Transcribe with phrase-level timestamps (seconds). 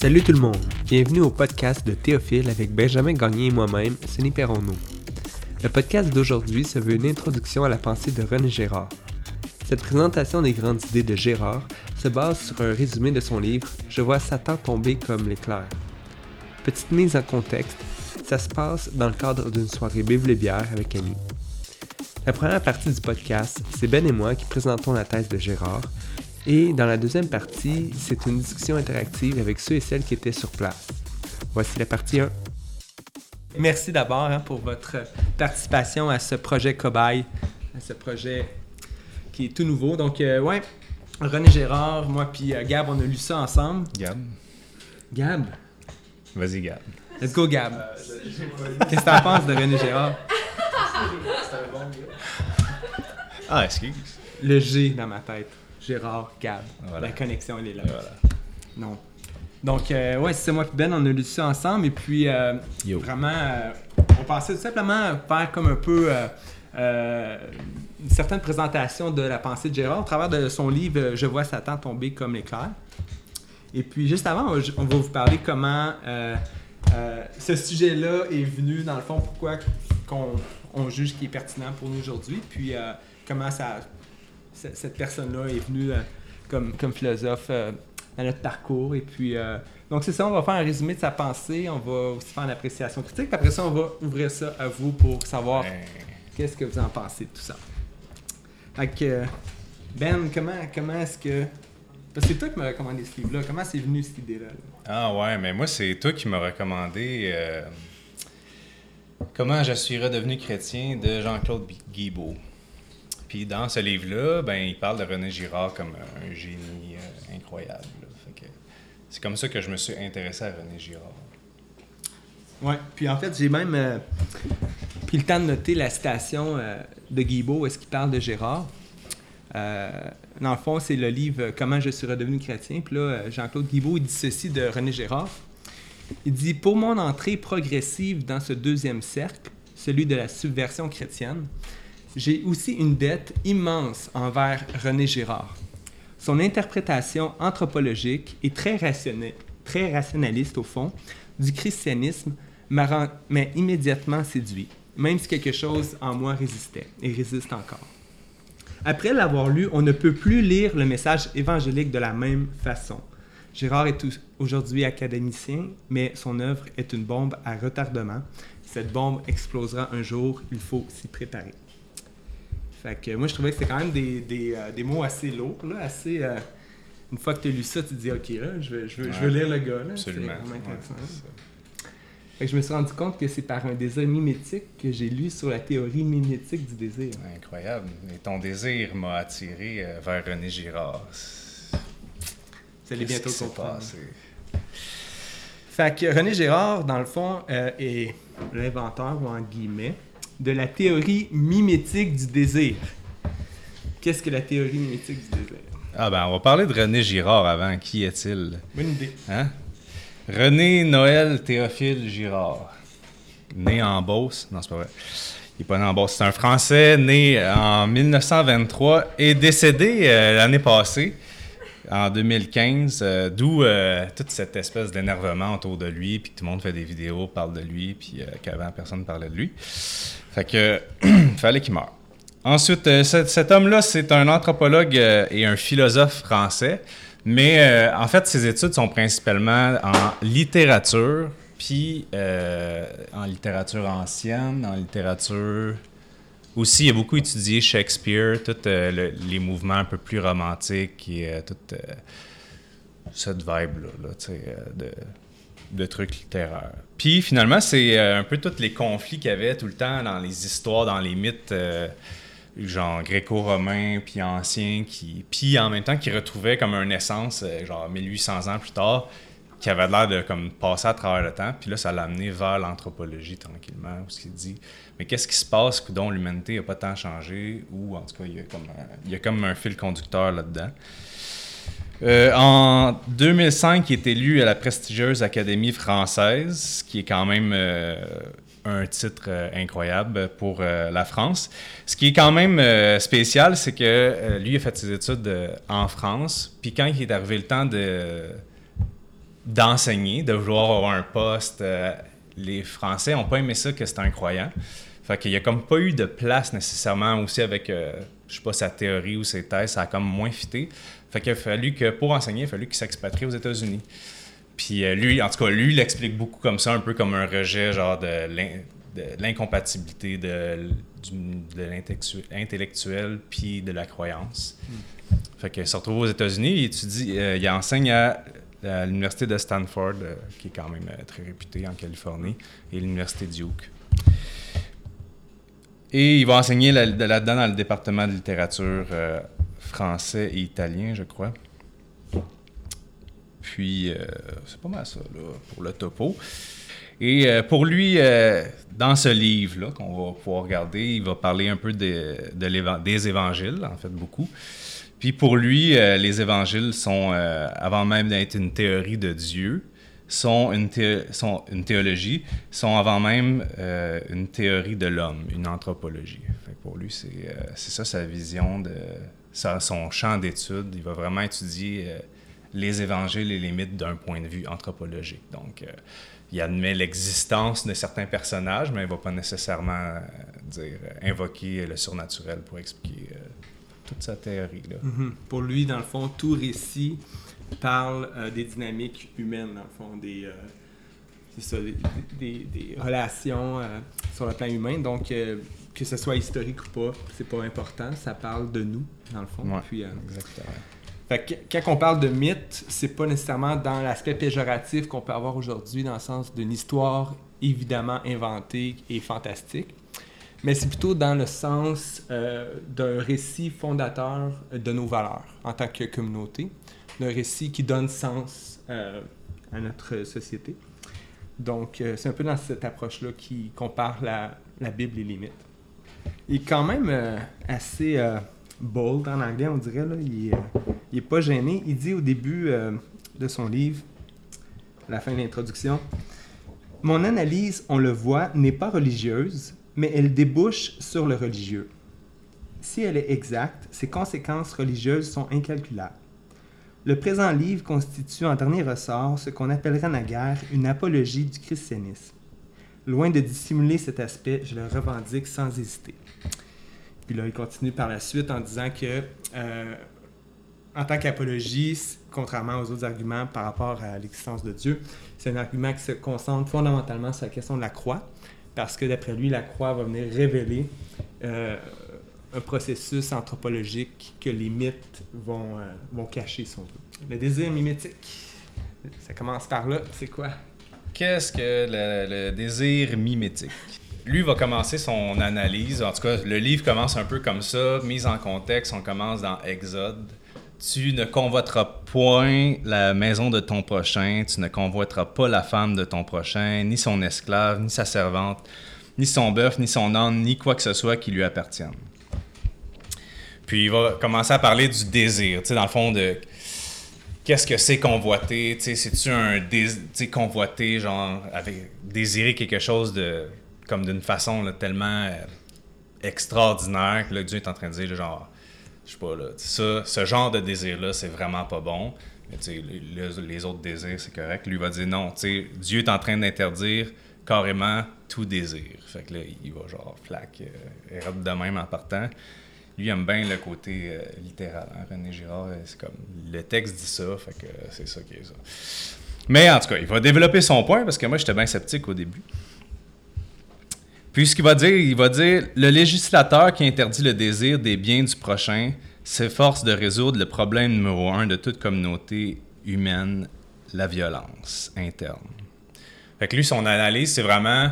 [0.00, 4.30] Salut tout le monde, bienvenue au podcast de Théophile avec Benjamin Gagné et moi-même, Sonny
[4.30, 4.76] Perronneau.
[5.60, 8.88] Le podcast d'aujourd'hui se veut une introduction à la pensée de René Gérard.
[9.68, 11.66] Cette présentation des grandes idées de Gérard
[12.00, 15.66] se base sur un résumé de son livre Je vois Satan tomber comme l'éclair.
[16.62, 17.78] Petite mise en contexte,
[18.24, 21.16] ça se passe dans le cadre d'une soirée Bible et avec Annie.
[22.24, 25.82] La première partie du podcast, c'est Ben et moi qui présentons la thèse de Gérard,
[26.48, 30.32] et dans la deuxième partie, c'est une discussion interactive avec ceux et celles qui étaient
[30.32, 30.88] sur place.
[31.52, 32.30] Voici la partie 1.
[33.58, 34.96] Merci d'abord hein, pour votre
[35.36, 37.26] participation à ce projet Cobaye,
[37.76, 38.48] à ce projet
[39.30, 39.94] qui est tout nouveau.
[39.94, 40.62] Donc, euh, ouais,
[41.20, 43.86] René Gérard, moi puis euh, Gab, on a lu ça ensemble.
[43.98, 44.18] Gab.
[45.12, 45.44] Gab?
[46.34, 46.80] Vas-y, Gab.
[47.20, 47.74] Let's go, Gab.
[48.88, 50.14] Qu'est-ce que t'en penses de René Gérard?
[53.50, 53.92] Ah, excuse.
[54.42, 55.50] Le G dans ma tête.
[55.92, 56.60] Gérard, Gab.
[56.82, 57.06] Voilà.
[57.08, 57.82] La connexion, elle est là.
[57.86, 58.10] Voilà.
[58.76, 58.98] Non.
[59.64, 61.86] Donc, euh, ouais, c'est moi et Ben, on a lu ça ensemble.
[61.86, 63.70] Et puis, euh, vraiment, euh,
[64.20, 66.10] on pensait tout simplement faire comme un peu
[66.76, 71.42] une certaine présentation de la pensée de Gérard au travers de son livre Je vois
[71.44, 72.68] Satan tomber comme l'éclair.
[73.72, 75.94] Et puis, juste avant, on va- vous parler comment
[77.38, 79.56] ce sujet-là est venu, dans le fond, pourquoi
[80.06, 80.36] qu'on
[80.74, 82.74] on juge qu'il est pertinent pour nous aujourd'hui, puis
[83.26, 83.80] comment ça,
[84.74, 86.00] cette personne-là est venue euh,
[86.48, 87.72] comme, comme philosophe euh,
[88.16, 88.94] dans notre parcours.
[88.94, 89.58] Et puis, euh,
[89.90, 92.44] donc c'est ça, on va faire un résumé de sa pensée, on va aussi faire
[92.44, 95.72] une appréciation critique, puis après ça, on va ouvrir ça à vous pour savoir Ben,
[96.36, 97.56] qu'est-ce que vous en pensez de tout ça.
[99.02, 99.24] Euh,
[99.96, 101.44] Ben, comment, comment est-ce que...
[102.14, 104.46] Parce que c'est toi qui m'as recommandé ce livre-là, comment c'est venu cette idée-là?
[104.46, 104.52] là?
[104.86, 107.62] Ah ouais, mais moi, c'est toi qui m'as recommandé euh,
[109.34, 112.34] Comment je suis redevenu chrétien de Jean-Claude Guibault.
[113.28, 117.84] Puis dans ce livre-là, ben, il parle de René Girard comme un génie euh, incroyable.
[119.10, 121.12] c'est comme ça que je me suis intéressé à René Girard.
[122.62, 123.98] Ouais, puis en fait, j'ai même euh,
[125.06, 128.66] pris le temps de noter la citation euh, de Guibault, est-ce qu'il parle de Gérard.
[129.54, 132.80] Dans le fond, c'est le livre Comment je suis redevenu chrétien.
[132.80, 135.28] Puis là, Jean-Claude Guibault, il dit ceci de René Gérard.
[136.24, 141.46] Il dit Pour mon entrée progressive dans ce deuxième cercle, celui de la subversion chrétienne,
[142.16, 145.56] j'ai aussi une dette immense envers René Girard.
[146.18, 148.78] Son interprétation anthropologique et très,
[149.64, 150.92] très rationaliste, au fond,
[151.38, 152.32] du christianisme
[152.70, 153.10] m'a
[153.54, 157.86] immédiatement séduit, même si quelque chose en moi résistait et résiste encore.
[158.84, 163.00] Après l'avoir lu, on ne peut plus lire le message évangélique de la même façon.
[163.54, 164.04] Gérard est
[164.38, 168.22] aujourd'hui académicien, mais son œuvre est une bombe à retardement.
[168.64, 171.54] Cette bombe explosera un jour, il faut s'y préparer.
[172.88, 175.30] Fait que moi, je trouvais que c'était quand même des, des, euh, des mots assez
[175.30, 176.22] lourds, là, assez...
[176.22, 176.36] euh,
[177.12, 179.02] une fois que tu as lu ça, tu te dis, OK, là, je veux, je
[179.02, 179.34] veux, je veux Ouais.
[179.38, 179.84] lire le gars.
[179.84, 179.90] Là.
[179.92, 180.26] Absolument.
[180.26, 180.60] Ouais.
[182.38, 185.08] Fait que je me suis rendu compte que c'est par un désir mimétique que j'ai
[185.10, 187.12] lu sur la théorie mimétique du désir.
[187.36, 187.88] Incroyable.
[188.14, 191.06] Et ton désir m'a attiré euh, vers René Girard.
[192.86, 193.82] Vous allez bientôt comprendre.
[195.70, 198.14] Fait que René Gérard, dans le fond, euh, est
[198.52, 199.94] l'inventeur, ou en guillemets,
[200.40, 202.74] de la théorie mimétique du désir.
[204.00, 205.58] Qu'est-ce que la théorie mimétique du désir?
[205.96, 207.76] Ah ben, on va parler de René Girard avant.
[207.78, 208.58] Qui est-il?
[208.74, 209.10] Bonne idée.
[209.28, 209.48] Hein?
[210.28, 212.72] René Noël Théophile Girard.
[213.56, 214.46] Né en Beauce.
[214.52, 214.86] Non, c'est pas vrai.
[215.58, 216.14] Il n'est pas né en Beauce.
[216.16, 221.14] C'est un Français né en 1923 et décédé euh, l'année passée,
[221.90, 226.50] en 2015, euh, d'où euh, toute cette espèce d'énervement autour de lui, puis tout le
[226.50, 229.52] monde fait des vidéos, parle de lui, puis euh, qu'avant, personne ne parlait de lui.
[229.58, 230.80] Fait que,
[231.36, 231.92] fallait qu'il meure.
[232.44, 236.80] Ensuite, cet, cet homme-là, c'est un anthropologue et un philosophe français.
[237.24, 242.06] Mais en fait, ses études sont principalement en littérature, puis
[243.12, 245.74] en littérature ancienne, en littérature.
[246.58, 251.40] Aussi, il a beaucoup étudié Shakespeare, tous les mouvements un peu plus romantiques et euh,
[251.40, 251.94] toute euh,
[253.12, 253.90] cette vibe-là,
[254.30, 254.90] euh,
[255.70, 256.72] de, trucs littéraires.
[256.96, 260.02] Puis finalement, c'est euh, un peu tous les conflits qu'il y avait tout le temps
[260.02, 261.86] dans les histoires, dans les mythes, euh,
[262.56, 267.64] genre gréco-romains, puis anciens, qui, puis en même temps qui retrouvaient comme une essence, euh,
[267.64, 269.08] genre 1800 ans plus tard,
[269.60, 271.52] qui avait l'air de comme passer à travers le temps.
[271.60, 274.60] Puis là, ça l'a amené vers l'anthropologie tranquillement, où ce qu'il dit,
[274.98, 278.24] mais qu'est-ce qui se passe dont l'humanité n'a pas tant changé, ou en tout cas,
[278.24, 280.70] il y a comme un, il y a comme un fil conducteur là-dedans.
[282.02, 287.50] Euh, en 2005, il est élu à la prestigieuse Académie française, qui est quand même
[287.52, 287.96] euh,
[288.64, 291.50] un titre euh, incroyable pour la France.
[291.86, 292.60] Ce qui est quand même
[293.00, 295.28] spécial, c'est que lui a fait ses études
[295.68, 298.30] en France, puis quand il est arrivé le temps de
[299.48, 301.62] d'enseigner, de vouloir avoir un poste.
[301.62, 301.94] Euh,
[302.36, 304.52] les Français n'ont pas aimé ça que c'était un croyant.
[305.02, 307.94] Fait qu'il n'y a comme pas eu de place nécessairement aussi avec, euh,
[308.28, 310.68] je sais pas, sa théorie ou ses thèses, ça a comme moins fité.
[311.10, 313.80] Fait qu'il a fallu que, pour enseigner, il a fallu qu'il s'expatrie aux États-Unis.
[314.58, 317.14] Puis euh, lui, en tout cas, lui, il l'explique beaucoup comme ça, un peu comme
[317.14, 318.28] un rejet, genre de
[319.18, 320.68] l'incompatibilité de,
[321.10, 321.62] de
[322.30, 324.58] l'intellectuel puis de la croyance.
[324.68, 325.14] Hmm.
[325.38, 328.22] Fait qu'il se retrouve aux États-Unis, il étudie, il enseigne à
[328.64, 332.36] à l'université de Stanford, euh, qui est quand même euh, très réputée en Californie,
[332.72, 333.70] et l'université Duke.
[335.92, 339.20] Et il va enseigner là-dedans dans le département de littérature euh,
[339.58, 341.32] français et italien, je crois.
[343.40, 343.90] Puis,
[344.46, 345.20] c'est pas mal ça, là,
[345.54, 346.14] pour le topo.
[347.00, 347.98] Et pour lui,
[348.76, 353.64] dans ce livre-là qu'on va pouvoir regarder, il va parler un peu de, des évangiles,
[353.64, 354.28] en fait, beaucoup.
[354.98, 359.64] Puis pour lui, euh, les évangiles sont, euh, avant même d'être une théorie de Dieu,
[360.08, 360.70] sont une,
[361.12, 366.22] sont une théologie, sont avant même euh, une théorie de l'homme, une anthropologie.
[366.62, 368.72] pour lui, c'est ça sa vision, de
[369.32, 370.74] son champ d'étude.
[370.74, 371.94] Il va vraiment étudier
[372.54, 375.22] les évangiles et les mythes d'un point de vue anthropologique.
[375.30, 375.64] Donc,
[376.32, 380.00] il admet l'existence de certains personnages, mais il ne va pas nécessairement
[380.42, 383.10] dire invoquer le surnaturel pour expliquer
[383.88, 384.62] toute sa théorie.
[384.68, 384.76] Là.
[384.82, 385.14] Mhm.
[385.28, 386.98] Pour lui, dans le fond, tout récit
[387.60, 390.32] parle euh, des dynamiques humaines, dans le fond, des, euh,
[391.38, 391.56] ça,
[392.18, 393.80] des, des, relations euh,
[394.14, 394.78] sur le plan humain.
[394.78, 397.90] Donc, que ce soit historique ou pas, c'est pas important.
[397.96, 398.82] Ça parle de nous,
[399.12, 399.44] dans le fond.
[399.68, 400.54] Puis, exactement.
[401.08, 405.14] Fait que, quand on parle de mythe, c'est pas nécessairement dans l'aspect péjoratif qu'on peut
[405.14, 409.68] avoir aujourd'hui, dans le sens d'une histoire évidemment inventée et fantastique
[410.44, 415.68] mais c'est plutôt dans le sens euh, d'un récit fondateur de nos valeurs en tant
[415.68, 416.50] que communauté,
[417.00, 419.00] d'un récit qui donne sens euh,
[419.52, 420.56] à notre société.
[421.38, 424.38] Donc, euh, c'est un peu dans cette approche-là qui compare la,
[424.70, 425.32] Bible et les mythes.
[426.28, 428.02] Il est quand même assez
[428.60, 429.86] bold en anglais, on dirait.
[430.00, 430.32] Il
[430.92, 431.62] n'est pas gêné.
[431.66, 432.50] Il dit au début
[433.18, 433.82] de son livre,
[434.88, 435.78] à la fin de l'introduction,
[436.82, 441.70] Mon analyse, on le voit, n'est pas religieuse, mais elle débouche sur le religieux.
[442.60, 445.94] Si elle est exacte, ses conséquences religieuses sont incalculables.
[446.84, 452.12] Le présent livre constitue en dernier ressort ce qu'on appellerait naguère une apologie du christianisme.
[452.88, 455.94] Loin de dissimuler cet aspect, je le revendique sans hésiter.
[457.06, 459.04] Puis là, il continue par la suite en disant que,
[459.36, 459.74] euh,
[460.74, 461.78] en tant qu'apologie,
[462.10, 464.80] contrairement aux autres arguments par rapport à l'existence de Dieu,
[465.18, 468.10] c'est un argument qui se concentre fondamentalement sur la question de la croix,
[468.58, 470.66] parce que d'après lui, la croix va venir révéler
[471.22, 471.56] euh,
[472.34, 475.62] un processus anthropologique que les mythes vont, euh,
[475.92, 476.56] vont cacher, si.
[477.08, 477.94] Le désir mimétique,
[478.98, 480.30] ça commence par là, c'est quoi?
[480.92, 483.52] Qu'est-ce que le, désir mimétique?
[484.04, 487.78] Lui va commencer son analyse, en tout cas, le livre commence un peu comme ça,
[487.84, 490.10] mise en contexte, on commence dans Exode.
[490.60, 495.76] Tu ne convoiteras point la maison de ton prochain, tu ne convoiteras pas la femme
[495.76, 498.44] de ton prochain, ni son esclave, ni sa servante,
[498.98, 501.74] ni son bœuf, ni son âne, ni quoi que ce soit qui lui appartienne.
[503.46, 506.16] Puis il va commencer à parler du désir, tu sais, dans le fond, de
[507.22, 512.92] qu'est-ce que c'est convoiter, tu sais, c'est-tu un désir, convoiter, genre, avec, désirer quelque chose
[512.92, 513.28] de,
[513.68, 515.22] comme d'une façon tellement euh,
[516.02, 518.28] extraordinaire que Dieu est en train de dire, genre,
[518.88, 521.92] je sais pas, là, ça, ce genre de désir-là, c'est vraiment pas bon.
[522.46, 524.46] Les, autres désirs, c'est correct.
[524.46, 526.90] Lui va dire non, Dieu est en train d'interdire
[527.26, 528.64] carrément tout désir.
[528.86, 532.08] Fait que là, il va genre flac, euh, de même en partant.
[532.78, 534.68] Lui aime bien le côté euh, littéral.
[534.74, 535.96] Hein, René Girard, euh, c'est comme
[536.32, 538.34] le texte dit ça, fait que c'est ça qui est ça.
[539.28, 541.86] Mais en tout cas, il va développer son point parce que moi j'étais bien sceptique
[541.88, 542.22] au début.
[544.18, 547.76] Puis ce qu'il va dire, il va dire le législateur qui interdit le désir des
[547.76, 548.72] biens du prochain
[549.04, 553.28] s'efforce de résoudre le problème numéro un de toute communauté humaine,
[553.72, 555.28] la violence interne.
[556.18, 557.70] Fait que lui, son analyse, c'est vraiment.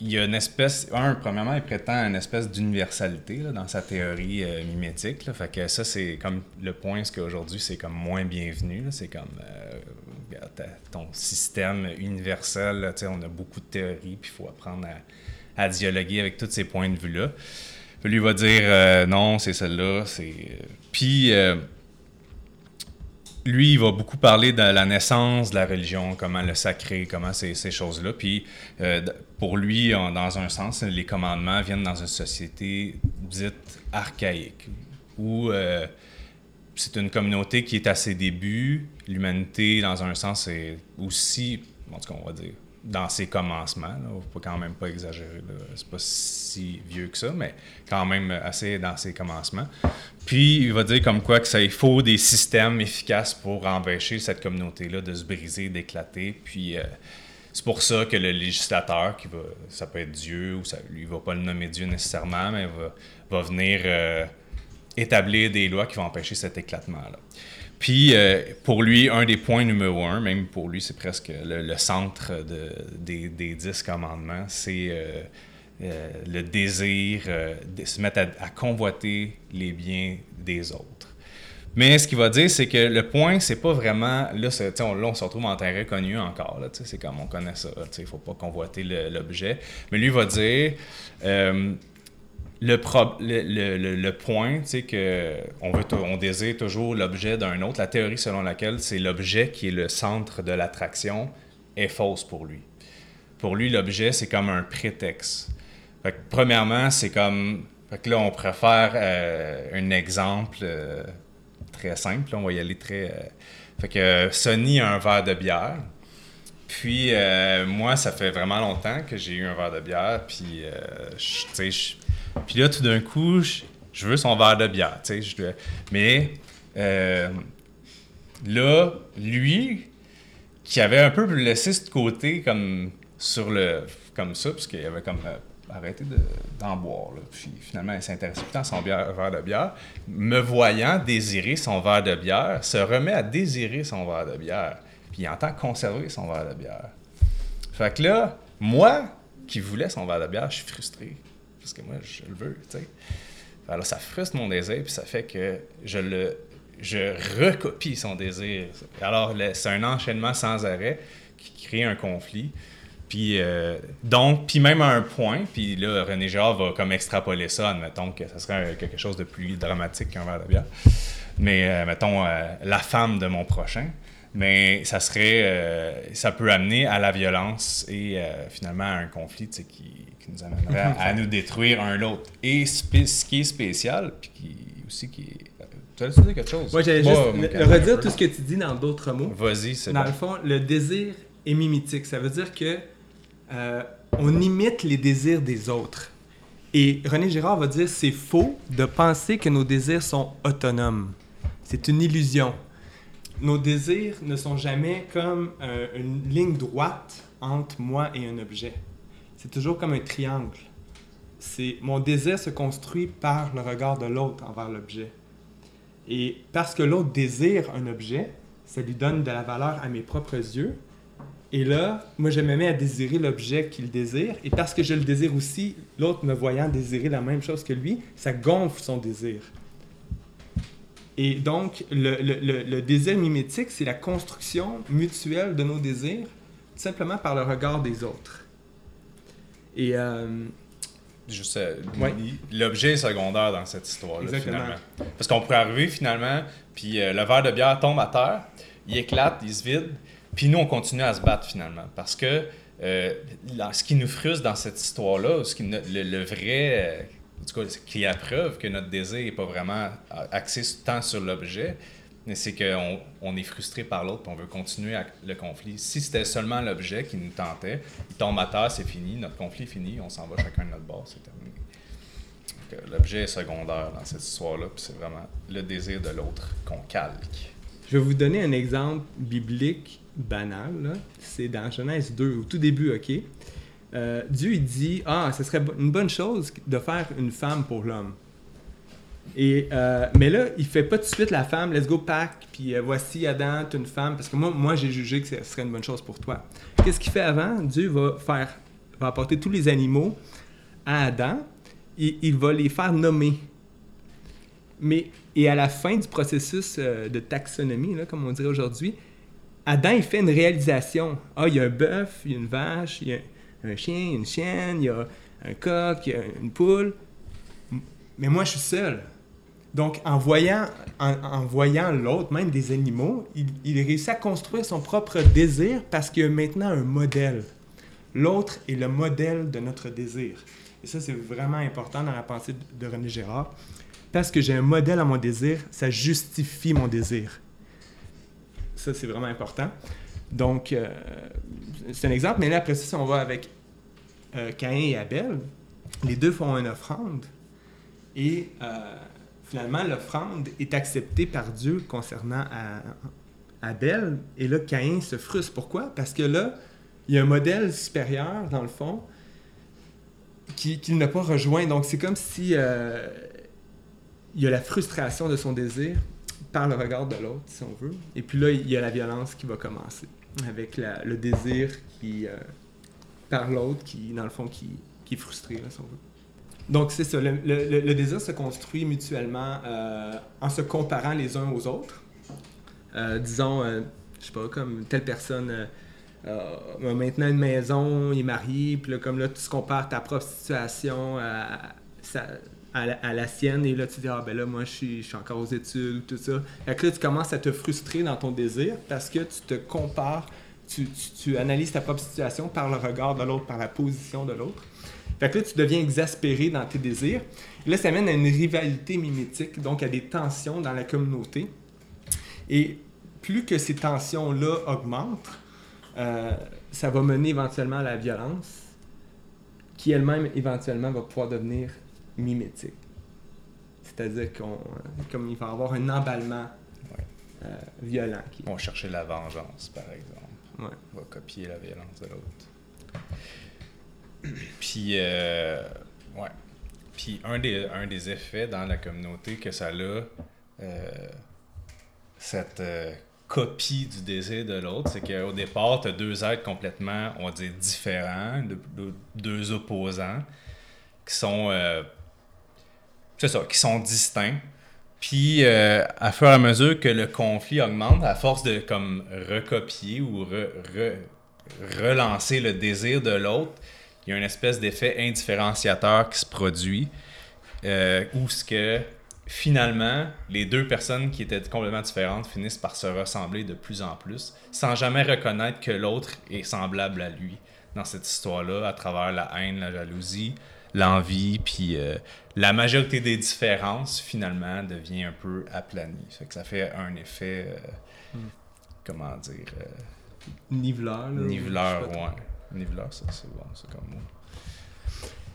[0.00, 0.86] Il y a une espèce.
[0.92, 5.28] Un, premièrement, il prétend une espèce d'universalité dans sa théorie euh, mimétique.
[5.32, 8.84] Fait que ça, c'est comme le point, ce qu'aujourd'hui, c'est comme moins bienvenu.
[8.90, 9.40] C'est comme.
[9.40, 9.72] Euh,
[10.90, 14.96] ton système universel, on a beaucoup de théories, puis il faut apprendre à
[15.56, 17.32] à dialoguer avec tous ces points de vue-là.
[18.04, 20.04] Lui va dire euh, non, c'est celle-là.
[20.20, 20.32] Euh,
[20.90, 21.56] puis euh,
[23.44, 27.32] lui, il va beaucoup parler de la naissance de la religion, comment le sacré, comment
[27.32, 28.12] ces, ces choses-là.
[28.12, 28.44] Puis
[29.38, 34.68] pour lui, dans un sens, les commandements viennent dans une société dite archaïque,
[35.18, 35.50] où
[36.76, 38.86] c'est une communauté qui est à ses débuts.
[39.08, 41.60] L'humanité, dans un sens, est aussi,
[41.92, 42.52] en tout cas, on va dire,
[42.84, 43.94] dans ses commencements.
[43.98, 45.40] Il ne faut quand même pas exagérer.
[45.74, 47.54] C'est pas si vieux que ça, mais
[47.88, 49.68] quand même assez dans ses commencements.
[50.26, 54.18] Puis, il va dire comme quoi que ça, il faut des systèmes efficaces pour empêcher
[54.18, 56.32] cette communauté-là de se briser, d'éclater.
[56.44, 56.82] Puis, euh,
[57.52, 61.02] c'est pour ça que le législateur, qui va, ça peut être Dieu, ou ça, lui,
[61.02, 62.94] il va pas le nommer Dieu nécessairement, mais va,
[63.30, 64.26] va venir euh,
[64.96, 67.18] établir des lois qui vont empêcher cet éclatement-là.
[67.82, 71.76] Puis, euh, pour lui, un des points numéro un, même pour lui, c'est presque le,
[71.76, 75.22] centre de, des, des, dix commandements, c'est euh,
[75.82, 77.22] euh, le désir
[77.76, 81.08] de se mettre à, convoiter les biens des autres.
[81.74, 84.28] Mais ce qu'il va dire, c'est que le point, c'est pas vraiment.
[84.32, 86.60] Là, on, là, on se retrouve en terrain connu encore.
[86.84, 87.70] C'est comme on connaît ça.
[87.98, 89.58] Il ne faut pas convoiter l'objet.
[89.90, 90.74] Mais lui va dire
[92.62, 97.80] le, le, le, point, c'est que on, veut on désire toujours l'objet d'un autre.
[97.80, 101.30] La théorie selon laquelle c'est l'objet qui est le centre de l'attraction
[101.76, 102.60] est fausse pour lui.
[103.38, 105.50] Pour lui, l'objet, c'est comme un prétexte.
[106.30, 107.66] premièrement, c'est comme...
[107.90, 111.02] Fait là, on préfère euh, un exemple euh,
[111.72, 112.34] très simple.
[112.36, 113.10] On va y aller très...
[113.10, 113.28] Euh,
[113.80, 115.78] fait que Sonny a un verre de bière.
[116.68, 117.12] Puis,
[117.66, 120.24] moi, ça fait vraiment longtemps que j'ai eu un verre de bière.
[120.26, 120.62] Puis,
[121.18, 121.96] tu sais,
[122.46, 125.56] puis là, tout d'un coup, je, veux son verre de bière, tu sais.
[125.90, 126.34] Mais
[126.76, 127.28] euh,
[128.46, 129.86] là, lui,
[130.64, 133.86] qui avait un peu laissé ce côté comme sur le...
[134.14, 135.36] comme ça, parce qu'il avait comme euh,
[135.70, 136.04] arrêté
[136.58, 137.10] d'en boire.
[137.30, 139.74] Puis finalement, il s'intéressait plus à son verre de bière.
[140.08, 144.78] Me voyant désirer son verre de bière, se remet à désirer son verre de bière.
[145.12, 146.88] Puis il entend conserver son verre de bière.
[147.72, 149.04] Fait que là, moi,
[149.46, 151.16] qui voulais son verre de bière, je suis frustré
[151.62, 152.88] parce que moi, je le veux, tu sais.
[153.68, 156.36] Alors, ça frustre mon désir, puis ça fait que je le
[156.82, 158.66] je recopie son désir.
[159.00, 160.98] Alors, c'est un enchaînement sans arrêt
[161.38, 162.50] qui crée un conflit.
[163.08, 167.48] Puis, euh, donc, puis même à un point, puis là, René Girard va comme extrapoler
[167.48, 170.64] ça, admettons que ça serait quelque chose de plus dramatique qu'un verre de bière.
[171.38, 173.86] Mais, euh, mettons, euh, la femme de mon prochain.
[174.34, 180.06] Mais ça serait, ça peut amener à la violence et finalement à un conflit qui,
[180.22, 182.30] qui nous amènerait à, nous détruire un l'autre.
[182.42, 185.66] Et ce qui est spécial, puis qui aussi qui est.
[185.96, 186.72] Tu allais dire quelque chose?
[186.72, 189.32] Moi, j'allais juste redire tout ce que tu dis dans d'autres mots.
[189.36, 191.14] Vas-y, c'est Dans le fond, le désir
[191.44, 192.06] est mimétique.
[192.06, 192.78] Ça veut dire que
[193.52, 193.82] euh,
[194.18, 196.10] on imite les désirs des autres.
[196.72, 201.12] Et René Girard va dire c'est faux de penser que nos désirs sont autonomes.
[201.64, 202.54] C'est une illusion.
[203.40, 208.72] Nos désirs ne sont jamais comme euh, une ligne droite entre moi et un objet
[209.42, 210.56] c'est toujours comme un triangle.
[211.40, 215.10] C'est mon désir se construit par le regard de l'autre envers l'objet.
[216.08, 218.30] Et parce que l'autre désire un objet,
[218.66, 220.76] ça lui donne de la valeur à mes propres yeux.
[221.50, 224.36] Et là, moi, je me mets à désirer l'objet qu'il désire.
[224.44, 227.72] Et parce que je le désire aussi, l'autre me voyant désirer la même chose que
[227.72, 229.40] lui, ça gonfle son désir.
[231.16, 236.28] Et donc, le, le, désir mimétique, c'est la construction mutuelle de nos désirs,
[236.76, 238.41] simplement par le regard des autres.
[239.76, 239.96] Et.
[239.96, 240.46] Euh,
[241.28, 241.76] Juste, euh,
[242.50, 244.74] l'objet est secondaire dans cette histoire-là, finalement.
[245.16, 246.42] Parce qu'on pourrait arriver finalement,
[246.74, 248.42] puis euh, le verre de bière tombe à terre,
[248.88, 249.90] il éclate, il se vide,
[250.34, 251.84] puis nous, on continue à se battre finalement.
[251.94, 252.42] Parce que
[252.80, 257.08] ce qui nous frustre dans cette histoire-là, ce qui, le, vrai,
[257.40, 259.90] en tout cas, qui est la preuve que notre désir n'est pas vraiment
[260.32, 261.76] axé tant sur l'objet,
[262.34, 265.78] c'est qu'on on est frustré par l'autre, on veut continuer le conflit.
[265.78, 269.64] Si c'était seulement l'objet qui nous tentait, il tombe à terre, c'est fini, notre conflit
[269.64, 271.52] est fini, on s'en va chacun de notre bord, c'est terminé.
[272.90, 277.52] L'objet est secondaire dans cette histoire-là, puis c'est vraiment le désir de l'autre qu'on calque.
[277.90, 280.94] Je vais vous donner un exemple biblique banal.
[281.18, 283.12] C'est dans Genèse 2, au tout début, OK?
[283.94, 287.84] Euh, Dieu, il dit Ah, ce serait une bonne chose de faire une femme pour
[287.84, 288.14] l'homme.
[289.36, 292.48] Et, euh, mais là, il fait pas tout de suite la femme, let's go pack,
[292.52, 295.42] puis euh, voici Adam, tu une femme, parce que moi, moi j'ai jugé que ce
[295.42, 296.44] serait une bonne chose pour toi.
[296.84, 297.62] Qu'est-ce qu'il fait avant?
[297.62, 298.58] Dieu va faire,
[299.00, 300.16] va apporter tous les animaux
[300.84, 301.38] à Adam,
[301.98, 303.38] et il va les faire nommer.
[304.80, 308.94] Mais, et à la fin du processus euh, de taxonomie, comme on dirait aujourd'hui,
[309.64, 311.16] Adam, il fait une réalisation.
[311.36, 313.18] Ah, il y a un bœuf, il y a une vache, il y a
[313.64, 315.06] un chien, une chienne, il y a
[315.44, 316.94] un coq, il y a une poule.
[318.18, 319.00] Mais moi, je suis seul.
[319.74, 320.66] Donc, en voyant,
[320.98, 326.24] en, l'autre, même des animaux, il, il, réussit à construire son propre désir parce qu'il
[326.24, 327.44] y a maintenant un modèle.
[328.14, 330.36] L'autre est le modèle de notre désir.
[330.84, 333.54] Et ça, c'est vraiment important dans la pensée de René Gérard.
[334.10, 337.40] Parce que j'ai un modèle à mon désir, ça justifie mon désir.
[338.76, 339.70] Ça, c'est vraiment important.
[340.30, 340.88] Donc, euh,
[341.92, 342.40] c'est un exemple.
[342.40, 343.48] Mais là, après ça, si on va avec
[344.36, 345.38] euh, Caïn et Abel,
[346.04, 347.24] les deux font une offrande.
[348.14, 348.96] Et euh,
[349.52, 352.46] finalement, l'offrande est acceptée par Dieu concernant
[353.60, 354.16] Abel.
[354.38, 355.52] Et là, Caïn se frustre.
[355.52, 355.94] Pourquoi?
[355.94, 356.54] Parce que là,
[357.06, 359.02] il y a un modèle supérieur, dans le fond,
[360.56, 361.66] qu'il n'a pas rejoint.
[361.66, 363.06] Donc, c'est comme si euh,
[364.34, 365.98] il y a la frustration de son désir
[366.50, 367.94] par le regard de l'autre, si on veut.
[368.16, 370.08] Et puis là, il y a la violence qui va commencer
[370.48, 371.68] avec le désir
[372.02, 372.38] euh,
[373.28, 374.70] par l'autre, qui, dans le fond, qui,
[375.04, 376.11] qui est frustré, si on veut.
[376.72, 377.20] Donc, c'est ça.
[377.20, 382.02] Le, désir se construit mutuellement euh, en se comparant les uns aux autres.
[383.20, 383.62] disons,
[384.20, 385.68] je sais pas, comme telle personne
[386.26, 390.24] euh, maintenant une maison, il est marié, puis là, comme là, tu compares ta propre
[390.24, 391.74] situation à,
[392.74, 395.46] à, la, sienne, et là, tu dis, ah ben là, moi, je suis, encore aux
[395.46, 396.42] études, tout ça.
[396.64, 399.54] Fait que là, tu commences à te frustrer dans ton désir parce que tu te
[399.54, 400.26] compares,
[400.68, 404.32] tu, tu, analyses ta propre situation par le regard de l'autre, par la position de
[404.32, 404.62] l'autre.
[405.22, 407.20] Fait que là, tu deviens exaspéré dans tes désirs.
[407.64, 411.48] Et là, ça mène à une rivalité mimétique, donc à des tensions dans la communauté.
[412.50, 412.80] Et
[413.20, 415.30] plus que ces tensions-là augmentent,
[415.96, 416.32] euh,
[416.72, 418.62] ça va mener éventuellement à la violence,
[419.76, 421.70] qui elle-même éventuellement va pouvoir devenir
[422.18, 422.74] mimétique.
[423.84, 424.58] C'est-à-dire qu'on,
[425.12, 426.48] comme il va y avoir un emballement
[427.44, 428.24] euh, violent.
[428.32, 428.42] Qui...
[428.44, 430.76] On va chercher la vengeance, par exemple.
[430.92, 432.48] On va copier la violence de l'autre.
[434.60, 435.62] Puis, euh,
[436.16, 436.28] ouais.
[436.96, 440.02] Puis un des, un des effets dans la communauté que ça a,
[442.18, 442.62] cette
[443.32, 444.90] copie du désir de l'autre.
[444.92, 448.42] C'est qu'au départ, tu as deux êtres complètement, on va dire, différents,
[449.14, 450.22] deux opposants,
[451.06, 451.48] qui sont.
[451.50, 451.82] Euh,
[453.16, 454.38] c'est ça, qui sont distincts.
[455.00, 459.02] Puis, euh, à fur et à mesure que le conflit augmente, à force de comme
[459.30, 460.26] recopier ou
[461.80, 463.52] relancer le désir de l'autre,
[464.06, 466.88] il y a une espèce d'effet indifférenciateur qui se produit,
[467.64, 468.80] euh, où ce que
[469.26, 473.96] finalement, les deux personnes qui étaient complètement différentes finissent par se ressembler de plus en
[473.96, 477.38] plus, sans jamais reconnaître que l'autre est semblable à lui
[477.74, 480.34] dans cette histoire-là, à travers la haine, la jalousie,
[480.74, 481.96] l'envie, puis euh,
[482.36, 486.06] la majorité des différences, finalement, devient un peu aplanie.
[486.10, 488.28] Fait que ça fait un effet, euh, hmm.
[488.84, 489.46] comment dire...
[489.60, 489.64] Euh,
[490.50, 491.08] niveleur.
[491.10, 492.22] niveleur, ouais.
[492.54, 494.00] Niveleur, ça, c'est bon, c'est comme mot.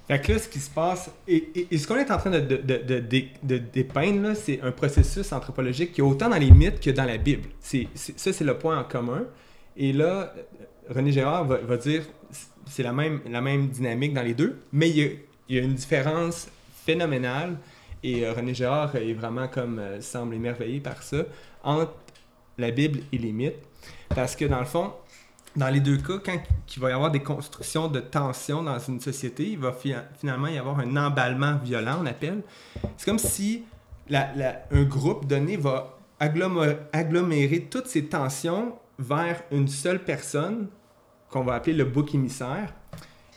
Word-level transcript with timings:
Fait 0.08 0.22
que 0.22 0.32
là, 0.32 0.40
ce 0.40 0.48
qui 0.48 0.60
se 0.60 0.70
passe, 0.70 1.12
et, 1.28 1.68
ce 1.78 1.86
qu'on 1.86 1.98
est 1.98 2.10
en 2.10 2.18
train 2.18 2.30
de, 2.30 2.40
de, 2.40 3.04
de, 3.44 3.58
dépeindre, 3.58 4.36
c'est 4.36 4.62
un 4.62 4.72
processus 4.72 5.34
anthropologique 5.34 5.92
qui 5.92 6.00
est 6.00 6.04
autant 6.04 6.30
dans 6.30 6.38
les 6.38 6.52
mythes 6.52 6.80
que 6.80 6.92
dans 6.92 7.04
la 7.04 7.18
Bible. 7.18 7.50
Ça, 7.60 8.34
c'est 8.34 8.44
le 8.46 8.58
point 8.58 8.80
en 8.80 8.86
commun. 8.86 9.26
Et 9.76 9.92
là, 9.92 10.34
René 10.90 11.12
Gérard 11.12 11.44
va, 11.44 11.58
va 11.58 11.76
dire, 11.76 12.04
c'est 12.66 12.84
la 12.84 12.94
même, 12.94 13.68
dynamique 13.68 14.14
dans 14.14 14.24
les 14.24 14.34
deux, 14.34 14.60
mais 14.72 14.90
il 14.90 14.98
y 14.98 15.04
a, 15.04 15.10
il 15.50 15.56
y 15.58 15.60
a 15.60 15.64
une 15.64 15.76
différence 15.76 16.48
phénoménale, 16.86 17.58
et 18.02 18.26
euh, 18.26 18.34
René 18.34 18.54
Gérard 18.54 18.96
est 18.96 19.14
vraiment 19.14 19.48
comme, 19.50 19.80
euh, 19.80 20.00
semble 20.00 20.36
émerveillé 20.36 20.80
par 20.80 21.04
ça, 21.04 21.24
entre 21.64 21.94
la 22.58 22.72
Bible 22.72 23.00
et 23.12 23.18
les 23.18 23.34
mythes. 23.34 23.56
Parce 24.10 24.36
que 24.36 24.46
dans 24.46 24.60
le 24.60 24.66
fond, 24.66 24.94
dans 25.58 25.70
les 25.70 25.80
deux 25.80 25.98
cas, 25.98 26.20
quand 26.24 26.38
il 26.76 26.80
va 26.80 26.92
y 26.92 26.94
avoir 26.94 27.10
des 27.10 27.24
constructions 27.24 27.88
de 27.88 28.00
tension 28.00 28.62
dans 28.62 28.78
une 28.78 29.02
société, 29.02 29.50
il 29.50 29.58
va 29.58 29.76
finalement 30.20 30.48
y 30.48 30.58
avoir 30.60 30.80
un 30.80 30.96
emballement 30.96 31.58
violent, 31.58 31.98
on 32.02 32.06
appelle. 32.06 32.44
C'est 32.96 33.06
comme 33.06 33.18
si 33.18 33.64
un 34.12 34.84
groupe 34.84 35.26
donné 35.26 35.58
va 35.58 35.98
agglomérer, 36.20 37.68
toutes 37.72 37.88
ces 37.88 38.06
tensions 38.06 38.76
vers 39.00 39.42
une 39.52 39.68
seule 39.68 40.04
personne, 40.04 40.68
qu'on 41.32 41.44
va 41.44 41.56
appeler 41.56 41.76
le 41.76 41.86
bouc 41.86 42.14
émissaire, 42.14 42.74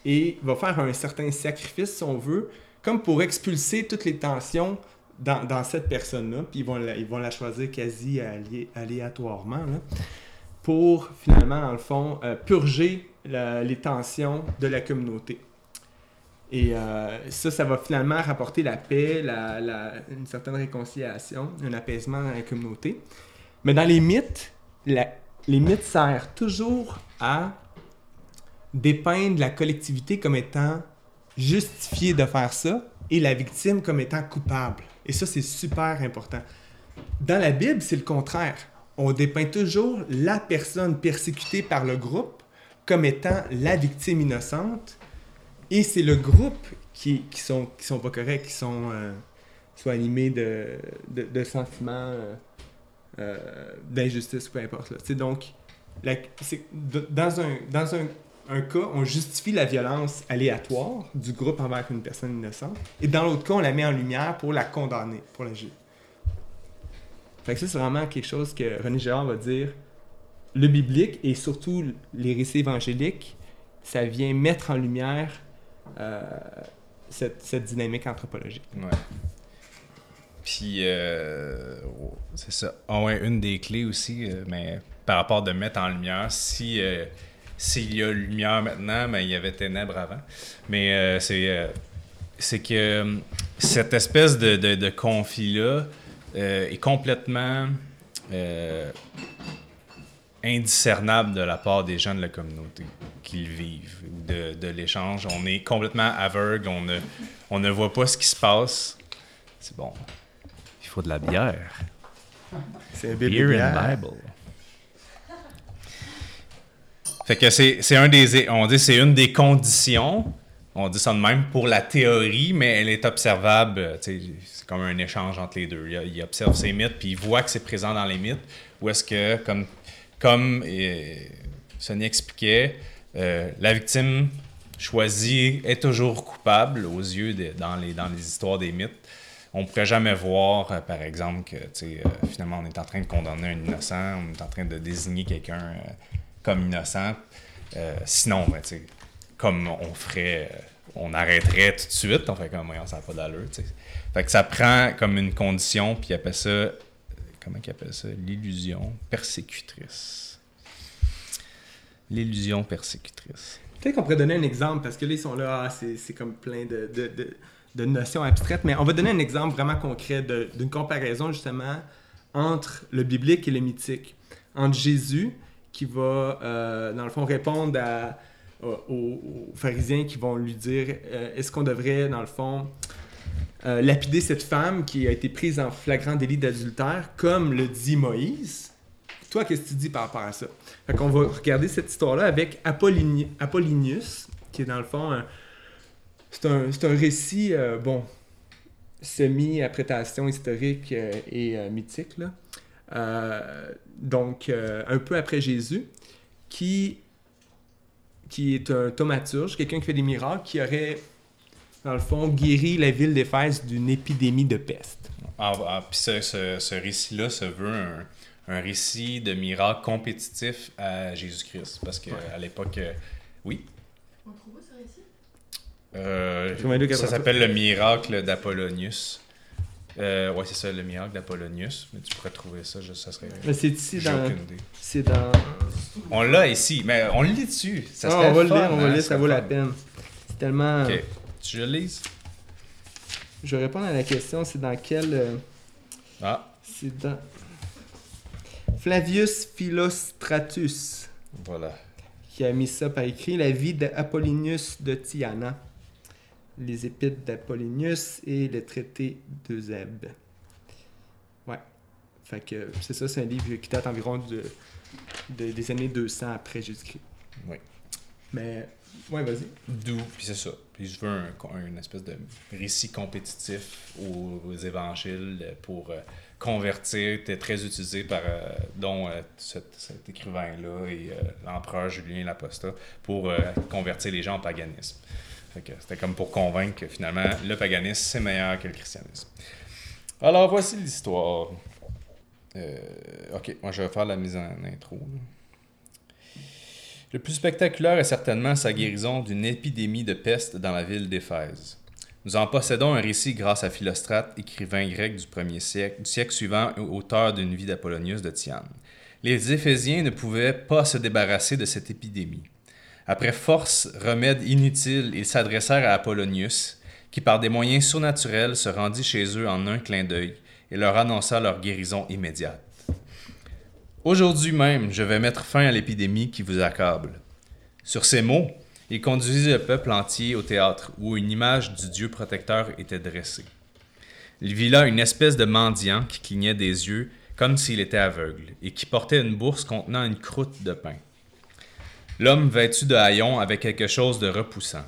et 0.04 0.38
va 0.42 0.54
faire 0.56 0.78
un 0.78 0.92
certain 0.92 1.30
sacrifice, 1.30 1.96
si 1.96 2.04
on 2.04 2.18
veut, 2.18 2.50
comme 2.82 3.00
pour 3.00 3.22
expulser 3.22 3.86
toutes 3.86 4.04
les 4.04 4.16
tensions 4.18 4.76
dans, 5.18 5.64
cette 5.64 5.88
personne-là, 5.88 6.42
puis 6.50 6.60
ils 6.60 6.66
vont, 6.66 7.18
la, 7.18 7.30
choisir 7.30 7.70
quasi 7.70 8.20
aléatoirement. 8.74 9.64
Pour 10.70 11.08
finalement, 11.20 11.60
dans 11.60 11.72
le 11.72 11.78
fond, 11.78 12.20
euh, 12.22 12.36
purger 12.36 13.10
les 13.24 13.76
tensions 13.82 14.44
de 14.60 14.68
la 14.68 14.80
communauté. 14.80 15.40
Et 16.52 16.76
euh, 16.76 17.28
ça, 17.28 17.50
ça 17.50 17.64
va 17.64 17.76
finalement 17.76 18.22
rapporter 18.22 18.62
la 18.62 18.76
paix, 18.76 19.24
une 20.08 20.26
certaine 20.26 20.54
réconciliation, 20.54 21.50
un 21.64 21.72
apaisement 21.72 22.22
dans 22.22 22.30
la 22.30 22.42
communauté. 22.42 23.00
Mais 23.64 23.74
dans 23.74 23.82
les 23.82 23.98
mythes, 23.98 24.52
les 24.86 25.08
mythes 25.48 25.82
servent 25.82 26.28
toujours 26.36 27.00
à 27.18 27.50
dépeindre 28.72 29.40
la 29.40 29.50
collectivité 29.50 30.20
comme 30.20 30.36
étant 30.36 30.82
justifiée 31.36 32.14
de 32.14 32.24
faire 32.26 32.52
ça 32.52 32.84
et 33.10 33.18
la 33.18 33.34
victime 33.34 33.82
comme 33.82 33.98
étant 33.98 34.22
coupable. 34.22 34.84
Et 35.04 35.12
ça, 35.12 35.26
c'est 35.26 35.42
super 35.42 36.00
important. 36.00 36.42
Dans 37.20 37.40
la 37.40 37.50
Bible, 37.50 37.82
c'est 37.82 37.96
le 37.96 38.02
contraire 38.02 38.69
on 39.00 39.12
dépeint 39.12 39.46
toujours 39.46 40.00
la 40.10 40.38
personne 40.38 40.98
persécutée 41.00 41.62
par 41.62 41.84
le 41.84 41.96
groupe 41.96 42.42
comme 42.84 43.04
étant 43.04 43.44
la 43.50 43.76
victime 43.76 44.20
innocente. 44.20 44.98
Et 45.70 45.82
c'est 45.82 46.02
le 46.02 46.16
groupe 46.16 46.66
qui, 46.92 47.22
qui, 47.30 47.40
sont, 47.40 47.68
qui 47.78 47.86
pas 47.98 48.10
corrects, 48.10 48.42
qui 48.42 48.52
sont 48.52 48.90
euh, 48.92 49.12
animés 49.86 50.30
de, 50.30 50.78
de, 51.08 51.44
sentiments 51.44 51.92
euh, 52.12 52.34
euh, 53.18 53.38
d'injustice, 53.88 54.48
peu 54.48 54.58
importe. 54.58 54.90
Là. 54.90 55.14
Donc, 55.14 55.46
dans, 57.10 57.40
un, 57.40 57.56
dans 57.70 57.94
un, 57.94 58.06
un, 58.50 58.60
cas, 58.60 58.88
on 58.92 59.04
justifie 59.04 59.52
la 59.52 59.64
violence 59.64 60.24
aléatoire 60.28 61.04
du 61.14 61.32
groupe 61.32 61.60
envers 61.60 61.86
une 61.90 62.02
personne 62.02 62.36
innocente. 62.38 62.76
Et 63.00 63.08
dans 63.08 63.24
l'autre 63.24 63.44
cas, 63.44 63.54
on 63.54 63.60
la 63.60 63.72
met 63.72 63.86
en 63.86 63.92
lumière 63.92 64.36
pour 64.36 64.52
la 64.52 64.64
condamner, 64.64 65.22
pour 65.32 65.44
la 65.44 65.54
juger. 65.54 65.72
Fait 67.50 67.54
que 67.54 67.60
ça, 67.62 67.66
c'est 67.66 67.78
vraiment 67.78 68.06
quelque 68.06 68.28
chose 68.28 68.54
que 68.54 68.80
René 68.80 69.00
Girard 69.00 69.24
va 69.24 69.34
dire. 69.34 69.70
Le 70.54 70.68
biblique 70.68 71.18
et 71.24 71.34
surtout 71.34 71.84
les 72.14 72.32
récits 72.32 72.60
évangéliques, 72.60 73.36
ça 73.82 74.04
vient 74.04 74.32
mettre 74.34 74.70
en 74.70 74.76
lumière 74.76 75.32
euh, 75.98 76.22
cette, 77.08 77.42
cette, 77.42 77.64
dynamique 77.64 78.06
anthropologique. 78.06 78.62
Ouais. 78.76 78.96
Puis, 80.44 80.76
euh, 80.86 81.80
c'est 82.36 82.52
ça. 82.52 82.72
Ah 82.86 83.02
ouais, 83.02 83.18
une 83.20 83.40
des 83.40 83.58
clés 83.58 83.84
aussi, 83.84 84.30
euh, 84.30 84.44
mais 84.46 84.80
par 85.04 85.16
rapport 85.16 85.42
de 85.42 85.50
mettre 85.50 85.80
en 85.80 85.88
lumière, 85.88 86.30
si 86.30 86.80
s'il 87.56 87.96
y 87.96 88.04
a 88.04 88.12
lumière 88.12 88.62
maintenant, 88.62 89.08
mais 89.08 89.24
il 89.24 89.30
y 89.30 89.34
avait 89.34 89.50
ténèbres 89.50 89.98
avant. 89.98 90.20
Mais 90.68 91.18
c'est 91.18 91.68
c'est 92.38 92.60
que 92.60 93.18
cette 93.58 93.92
espèce 93.92 94.38
de, 94.38 94.90
conflit-là 94.90 95.86
est 96.34 96.80
complètement 96.80 97.68
euh, 98.32 98.90
indiscernable 100.44 101.34
de 101.34 101.42
la 101.42 101.56
part 101.56 101.84
des 101.84 101.98
gens 101.98 102.14
de 102.14 102.20
la 102.20 102.28
communauté 102.28 102.84
qui 103.22 103.44
le 103.44 103.54
vivent, 103.54 104.02
de, 104.26 104.54
de 104.54 104.68
l'échange. 104.68 105.26
On 105.30 105.46
est 105.46 105.62
complètement 105.62 106.12
aveugle, 106.16 106.68
on 106.68 106.80
ne, 106.80 106.98
on 107.50 107.58
ne 107.58 107.70
voit 107.70 107.92
pas 107.92 108.06
ce 108.06 108.16
qui 108.16 108.26
se 108.26 108.36
passe. 108.36 108.96
C'est 109.58 109.76
bon. 109.76 109.92
Il 110.82 110.88
faut 110.88 111.02
de 111.02 111.08
la 111.08 111.18
bière. 111.18 111.78
C'est 112.94 113.14
Beer 113.16 113.60
and 113.62 113.96
Bible. 113.96 114.16
Fait 117.26 117.36
que 117.36 117.48
c'est 117.50 117.96
un 117.96 118.08
des. 118.08 118.48
On 118.48 118.66
dit 118.66 118.78
c'est 118.78 118.96
une 118.96 119.14
des 119.14 119.32
conditions. 119.32 120.32
On 120.74 120.88
dit 120.88 121.00
ça 121.00 121.12
de 121.12 121.18
même 121.18 121.46
pour 121.50 121.66
la 121.66 121.80
théorie, 121.80 122.52
mais 122.52 122.80
elle 122.80 122.88
est 122.88 123.04
observable. 123.04 123.98
C'est 124.00 124.20
comme 124.66 124.82
un 124.82 124.98
échange 124.98 125.38
entre 125.38 125.58
les 125.58 125.66
deux. 125.66 125.88
Il, 125.88 126.22
observe 126.22 126.54
ces 126.54 126.72
mythes, 126.72 126.98
puis 126.98 127.10
il 127.10 127.16
voit 127.16 127.42
que 127.42 127.50
c'est 127.50 127.64
présent 127.64 127.92
dans 127.92 128.04
les 128.04 128.18
mythes. 128.18 128.38
Ou 128.80 128.88
est-ce 128.88 129.02
que, 129.02 129.36
comme, 129.38 129.66
comme 130.20 130.62
euh, 130.64 131.14
Sonny 131.78 132.04
expliquait, 132.04 132.76
euh, 133.16 133.50
la 133.58 133.72
victime 133.72 134.28
choisie 134.78 135.60
est 135.64 135.82
toujours 135.82 136.24
coupable 136.24 136.86
aux 136.86 137.00
yeux 137.00 137.34
dans, 137.58 137.74
les, 137.74 137.92
dans 137.92 138.08
les 138.08 138.20
histoires 138.20 138.58
des 138.58 138.70
mythes. 138.70 139.08
On 139.52 139.62
ne 139.62 139.66
pourrait 139.66 139.86
jamais 139.86 140.14
voir, 140.14 140.70
euh, 140.70 140.80
par 140.80 141.02
exemple, 141.02 141.50
que 141.50 141.56
finalement 142.28 142.62
on 142.62 142.66
est 142.66 142.78
en 142.78 142.84
train 142.84 143.00
de 143.00 143.06
condamner 143.06 143.48
un 143.48 143.58
innocent, 143.58 144.20
on 144.22 144.32
est 144.32 144.40
en 144.40 144.46
train 144.46 144.64
de 144.64 144.78
désigner 144.78 145.24
quelqu'un 145.24 145.74
comme 146.44 146.66
innocent. 146.66 147.16
sinon, 148.04 148.46
ben, 148.48 148.62
comme 149.40 149.68
on 149.68 149.94
ferait, 149.94 150.50
on 150.94 151.14
arrêterait 151.14 151.74
tout 151.74 151.86
de 151.86 151.92
suite, 151.92 152.28
on 152.28 152.36
fait 152.36 152.50
comme, 152.50 152.66
voyons, 152.66 152.86
ça 152.86 152.96
n'a 152.96 153.02
pas 153.02 153.14
d'allure, 153.14 153.46
Fait 154.12 154.28
ça 154.28 154.44
prend 154.44 154.92
comme 154.98 155.16
une 155.16 155.32
condition, 155.32 155.94
puis 155.94 156.08
il 156.10 156.14
appelle 156.14 156.34
ça, 156.34 156.72
comment 157.42 157.58
il 157.64 157.70
appelle 157.70 157.94
ça? 157.94 158.08
L'illusion 158.08 158.92
persécutrice. 159.08 160.38
L'illusion 162.10 162.62
persécutrice. 162.64 163.60
Peut-être 163.80 163.94
qu'on 163.94 164.02
pourrait 164.02 164.16
donner 164.16 164.34
un 164.34 164.42
exemple, 164.42 164.82
parce 164.82 164.98
que 164.98 165.06
là, 165.06 165.12
ils 165.14 165.18
sont 165.18 165.34
là, 165.34 165.62
ah, 165.64 165.70
c'est 165.70 166.12
comme 166.12 166.34
plein 166.34 166.66
de, 166.66 167.84
notions 167.86 168.22
abstraites, 168.22 168.64
mais 168.64 168.76
on 168.76 168.84
va 168.84 168.92
donner 168.92 169.10
un 169.10 169.18
exemple 169.18 169.54
vraiment 169.54 169.76
concret 169.76 170.22
d'une 170.54 170.68
comparaison, 170.68 171.32
justement, 171.32 171.76
entre 172.34 172.84
le 172.90 173.04
biblique 173.04 173.48
et 173.48 173.50
le 173.50 173.60
mythique. 173.60 174.14
Entre 174.54 174.76
Jésus, 174.76 175.30
qui 175.72 175.86
va, 175.86 176.38
euh, 176.42 176.92
dans 176.92 177.04
le 177.04 177.10
fond, 177.10 177.24
répondre 177.24 177.78
à 177.80 178.18
euh, 178.62 178.76
aux, 178.88 179.52
pharisiens 179.54 180.04
qui 180.04 180.18
vont 180.18 180.36
lui 180.36 180.54
dire 180.54 180.96
euh, 181.06 181.34
est-ce 181.34 181.50
qu'on 181.50 181.62
devrait, 181.62 182.08
dans 182.08 182.20
le 182.20 182.26
fond, 182.26 182.68
euh, 183.64 183.80
lapider 183.80 184.20
cette 184.20 184.42
femme 184.42 184.84
qui 184.84 185.08
a 185.08 185.10
été 185.10 185.30
prise 185.30 185.58
en 185.58 185.70
flagrant 185.70 186.14
délit 186.14 186.36
d'adultère, 186.36 187.10
comme 187.16 187.54
le 187.54 187.68
dit 187.68 187.96
Moïse? 187.96 188.72
Toi, 189.30 189.44
qu'est-ce 189.44 189.62
que 189.62 189.68
tu 189.68 189.74
dis 189.74 189.88
par 189.88 190.02
rapport 190.02 190.22
à 190.22 190.32
ça? 190.32 190.46
Fait 190.86 190.92
va 190.92 191.06
regarder 191.06 191.68
cette 191.68 191.88
histoire-là 191.88 192.24
avec 192.24 192.60
Apollinius, 192.64 194.28
qui 194.52 194.62
est 194.62 194.66
dans 194.66 194.78
le 194.78 194.84
fond 194.84 195.10
un. 195.10 195.24
C'est 196.30 196.46
un, 196.46 196.96
récit, 196.96 197.54
bon, 197.82 198.04
semi-apprétation 199.02 200.28
historique 200.28 200.92
et 200.92 201.56
mythique, 201.70 202.16
là. 202.18 202.32
donc, 203.96 204.48
un 204.48 204.98
peu 204.98 205.16
après 205.16 205.40
Jésus, 205.40 205.86
qui 206.48 206.98
qui 208.30 208.54
est 208.54 208.70
un 208.70 208.90
thaumaturge, 208.90 209.56
quelqu'un 209.56 209.80
qui 209.80 209.86
fait 209.86 209.92
des 209.92 210.02
miracles, 210.02 210.42
qui 210.44 210.60
aurait, 210.62 210.98
dans 211.84 211.92
le 211.92 211.98
fond, 211.98 212.28
guéri 212.28 212.78
la 212.78 212.90
ville 212.90 213.12
d'Éphèse 213.12 213.66
d'une 213.66 213.90
épidémie 213.90 214.44
de 214.46 214.56
peste. 214.56 215.10
Ah, 215.38 215.52
ah 215.66 215.84
puis 215.90 215.98
ce, 215.98 216.20
ce, 216.20 216.74
récit-là 216.74 217.28
se 217.28 217.44
veut 217.44 217.72
un, 217.72 218.06
un, 218.48 218.60
récit 218.60 219.20
de 219.20 219.34
miracle 219.34 219.82
compétitif 219.82 220.70
à 220.78 221.14
Jésus-Christ. 221.14 221.80
Parce 221.84 221.98
qu'à 221.98 222.12
à 222.34 222.38
l'époque, 222.38 222.78
euh, 222.78 222.92
oui? 223.44 223.64
On 224.26 224.30
trouve 224.30 224.54
où 224.54 224.60
ce 224.60 224.80
récit? 224.80 225.02
Euh, 225.96 226.94
ça 226.94 227.08
s'appelle 227.08 227.38
le 227.38 227.48
miracle 227.48 228.22
d'Apollonius. 228.22 229.20
Euh, 229.98 230.32
ouais, 230.32 230.44
c'est 230.46 230.54
ça, 230.54 230.72
le 230.72 230.82
miracle 230.82 231.14
d'Apollonius. 231.14 231.88
Mais 231.92 232.00
tu 232.00 232.14
pourrais 232.14 232.30
trouver 232.30 232.64
ça, 232.64 232.80
ça 232.94 233.12
serait. 233.12 233.28
Mais 233.44 233.52
c'est 233.52 233.68
ici 233.68 233.98
dans. 233.98 234.32
C'est 234.80 235.02
dans. 235.02 235.32
On 236.10 236.22
l'a 236.22 236.48
ici, 236.48 236.82
mais 236.84 237.08
on 237.12 237.22
le 237.22 237.28
lit 237.28 237.46
dessus. 237.46 237.86
Ça 237.92 238.08
ah, 238.10 238.28
on 238.28 238.32
va 238.32 238.42
le 238.42 238.48
lire, 238.48 238.68
on 238.72 238.76
va 238.76 238.88
le 238.88 238.94
lire, 238.94 239.02
ça 239.02 239.16
vaut 239.16 239.26
la 239.26 239.42
peine. 239.42 239.72
C'est 240.28 240.38
tellement. 240.38 240.84
Ok. 240.84 241.02
Tu 241.40 241.58
le 241.58 241.66
lis 241.66 242.02
Je 243.42 243.56
vais 243.56 243.64
répondre 243.64 243.86
à 243.86 243.92
la 243.92 244.02
question 244.02 244.44
c'est 244.44 244.60
dans 244.60 244.76
quel. 244.76 245.12
Euh, 245.12 245.36
ah. 246.22 246.54
C'est 246.62 246.96
dans. 246.98 247.18
Flavius 248.78 249.46
Philostratus. 249.54 251.08
Voilà. 251.44 251.76
Qui 252.32 252.44
a 252.44 252.52
mis 252.52 252.66
ça 252.66 252.88
par 252.88 253.04
écrit, 253.04 253.36
la 253.36 253.50
vie 253.50 253.74
d'Apollonius 253.74 254.80
de 254.80 254.94
Tyana 254.94 255.58
les 256.60 256.86
épîtres 256.86 257.24
d'Apollinius 257.24 258.20
et 258.26 258.48
le 258.48 258.64
traité 258.64 259.18
d'Eusèbe. 259.48 260.06
Ouais. 261.46 261.58
Fait 262.24 262.40
que 262.40 262.70
c'est 262.80 262.94
ça, 262.94 263.08
c'est 263.08 263.22
un 263.22 263.24
livre 263.24 263.56
qui 263.56 263.68
date 263.68 263.86
environ 263.86 264.18
de, 264.18 264.42
des 265.30 265.70
années 265.70 265.88
200 265.88 266.32
après 266.32 266.62
Jésus-Christ. 266.62 267.00
Oui. 267.48 267.56
Mais, 268.32 268.68
ouais, 269.10 269.24
vas-y. 269.24 269.46
D'où, 269.66 269.96
puis 270.16 270.26
c'est 270.26 270.34
ça. 270.34 270.50
Puis 270.74 270.86
je 270.86 271.00
veux 271.00 271.08
un, 271.08 271.66
une 271.66 271.78
espèce 271.78 272.04
de 272.04 272.16
récit 272.52 272.92
compétitif 272.92 273.94
aux, 273.98 274.54
évangiles 274.54 275.54
pour 275.62 275.90
euh, 275.90 275.98
convertir. 276.38 277.18
C'était 277.18 277.38
très 277.38 277.64
utilisé 277.64 278.04
par, 278.04 278.20
euh, 278.24 278.48
dont 278.76 279.08
euh, 279.08 279.22
cet, 279.36 280.08
écrivain-là 280.08 280.86
et 280.86 281.10
l'empereur 281.44 281.88
Julien 281.88 282.24
l'Apostat 282.24 282.74
pour 283.02 283.32
convertir 283.68 284.12
les 284.12 284.22
gens 284.22 284.38
au 284.38 284.40
paganisme. 284.40 284.98
C'était 285.52 285.96
comme 285.96 286.14
pour 286.14 286.30
convaincre 286.30 286.80
que 286.80 286.86
finalement, 286.86 287.24
le 287.44 287.56
paganisme, 287.56 288.02
c'est 288.02 288.20
meilleur 288.20 288.58
que 288.58 288.68
le 288.68 288.74
christianisme. 288.74 289.28
Alors, 290.22 290.48
voici 290.48 290.76
l'histoire. 290.76 291.48
Euh, 292.56 292.78
ok, 293.34 293.56
moi 293.62 293.72
je 293.72 293.82
vais 293.82 293.88
faire 293.88 294.04
la 294.04 294.16
mise 294.16 294.36
en 294.36 294.50
intro. 294.64 294.98
Le 297.12 297.18
plus 297.18 297.32
spectaculaire 297.32 297.98
est 297.98 298.04
certainement 298.04 298.54
sa 298.54 298.72
guérison 298.72 299.20
d'une 299.20 299.44
épidémie 299.44 300.04
de 300.04 300.14
peste 300.14 300.56
dans 300.56 300.72
la 300.72 300.84
ville 300.84 301.08
d'Éphèse. 301.08 301.78
Nous 302.24 302.36
en 302.36 302.46
possédons 302.46 302.94
un 302.94 303.00
récit 303.00 303.34
grâce 303.34 303.64
à 303.64 303.70
Philostrate, 303.70 304.38
écrivain 304.38 304.86
grec 304.88 305.16
du 305.16 305.26
premier 305.26 305.58
siècle, 305.58 306.02
du 306.02 306.10
siècle 306.10 306.32
suivant, 306.32 306.72
auteur 306.76 307.32
d'une 307.32 307.54
vie 307.54 307.64
d'Apollonius 307.64 308.20
de 308.20 308.30
Tyane. 308.30 308.68
Les 309.22 309.52
Éphésiens 309.52 310.02
ne 310.02 310.10
pouvaient 310.10 310.52
pas 310.52 310.84
se 310.84 310.98
débarrasser 310.98 311.56
de 311.56 311.64
cette 311.64 311.90
épidémie. 311.90 312.44
Après 313.12 313.32
force 313.32 313.88
remède 314.04 314.44
inutile, 314.44 315.10
ils 315.16 315.26
s'adressèrent 315.26 315.84
à 315.84 315.94
Apollonius, 315.94 316.78
qui 317.10 317.20
par 317.20 317.40
des 317.40 317.48
moyens 317.48 317.84
surnaturels 317.84 318.54
se 318.54 318.68
rendit 318.68 319.02
chez 319.02 319.36
eux 319.36 319.48
en 319.48 319.66
un 319.66 319.80
clin 319.80 320.04
d'œil 320.04 320.36
et 320.70 320.76
leur 320.76 320.96
annonça 320.96 321.40
leur 321.40 321.60
guérison 321.60 322.06
immédiate. 322.08 322.62
Aujourd'hui 324.04 324.52
même, 324.52 324.92
je 324.92 325.02
vais 325.02 325.18
mettre 325.18 325.44
fin 325.44 325.66
à 325.66 325.72
l'épidémie 325.72 326.30
qui 326.30 326.42
vous 326.42 326.60
accable. 326.60 327.14
Sur 327.82 328.04
ces 328.04 328.22
mots, 328.22 328.48
il 328.90 329.00
conduisit 329.00 329.50
le 329.50 329.58
peuple 329.58 329.90
entier 329.90 330.36
au 330.36 330.42
théâtre 330.42 330.92
où 330.96 331.16
une 331.16 331.32
image 331.32 331.74
du 331.74 331.90
Dieu 331.90 332.10
protecteur 332.10 332.68
était 332.78 333.00
dressée. 333.00 333.44
Il 334.40 334.54
vit 334.54 334.68
là 334.68 334.86
une 334.86 335.00
espèce 335.00 335.36
de 335.36 335.46
mendiant 335.46 336.04
qui 336.04 336.20
clignait 336.20 336.54
des 336.54 336.86
yeux 336.86 337.10
comme 337.34 337.56
s'il 337.56 337.80
était 337.80 337.96
aveugle 337.96 338.54
et 338.62 338.70
qui 338.70 338.86
portait 338.86 339.20
une 339.20 339.34
bourse 339.34 339.64
contenant 339.64 340.04
une 340.04 340.14
croûte 340.16 340.62
de 340.62 340.74
pain 340.74 340.94
l'homme 342.20 342.50
vêtu 342.50 342.84
de 342.84 342.94
haillons 342.94 343.40
avait 343.40 343.56
quelque 343.56 343.86
chose 343.86 344.18
de 344.18 344.28
repoussant. 344.28 344.84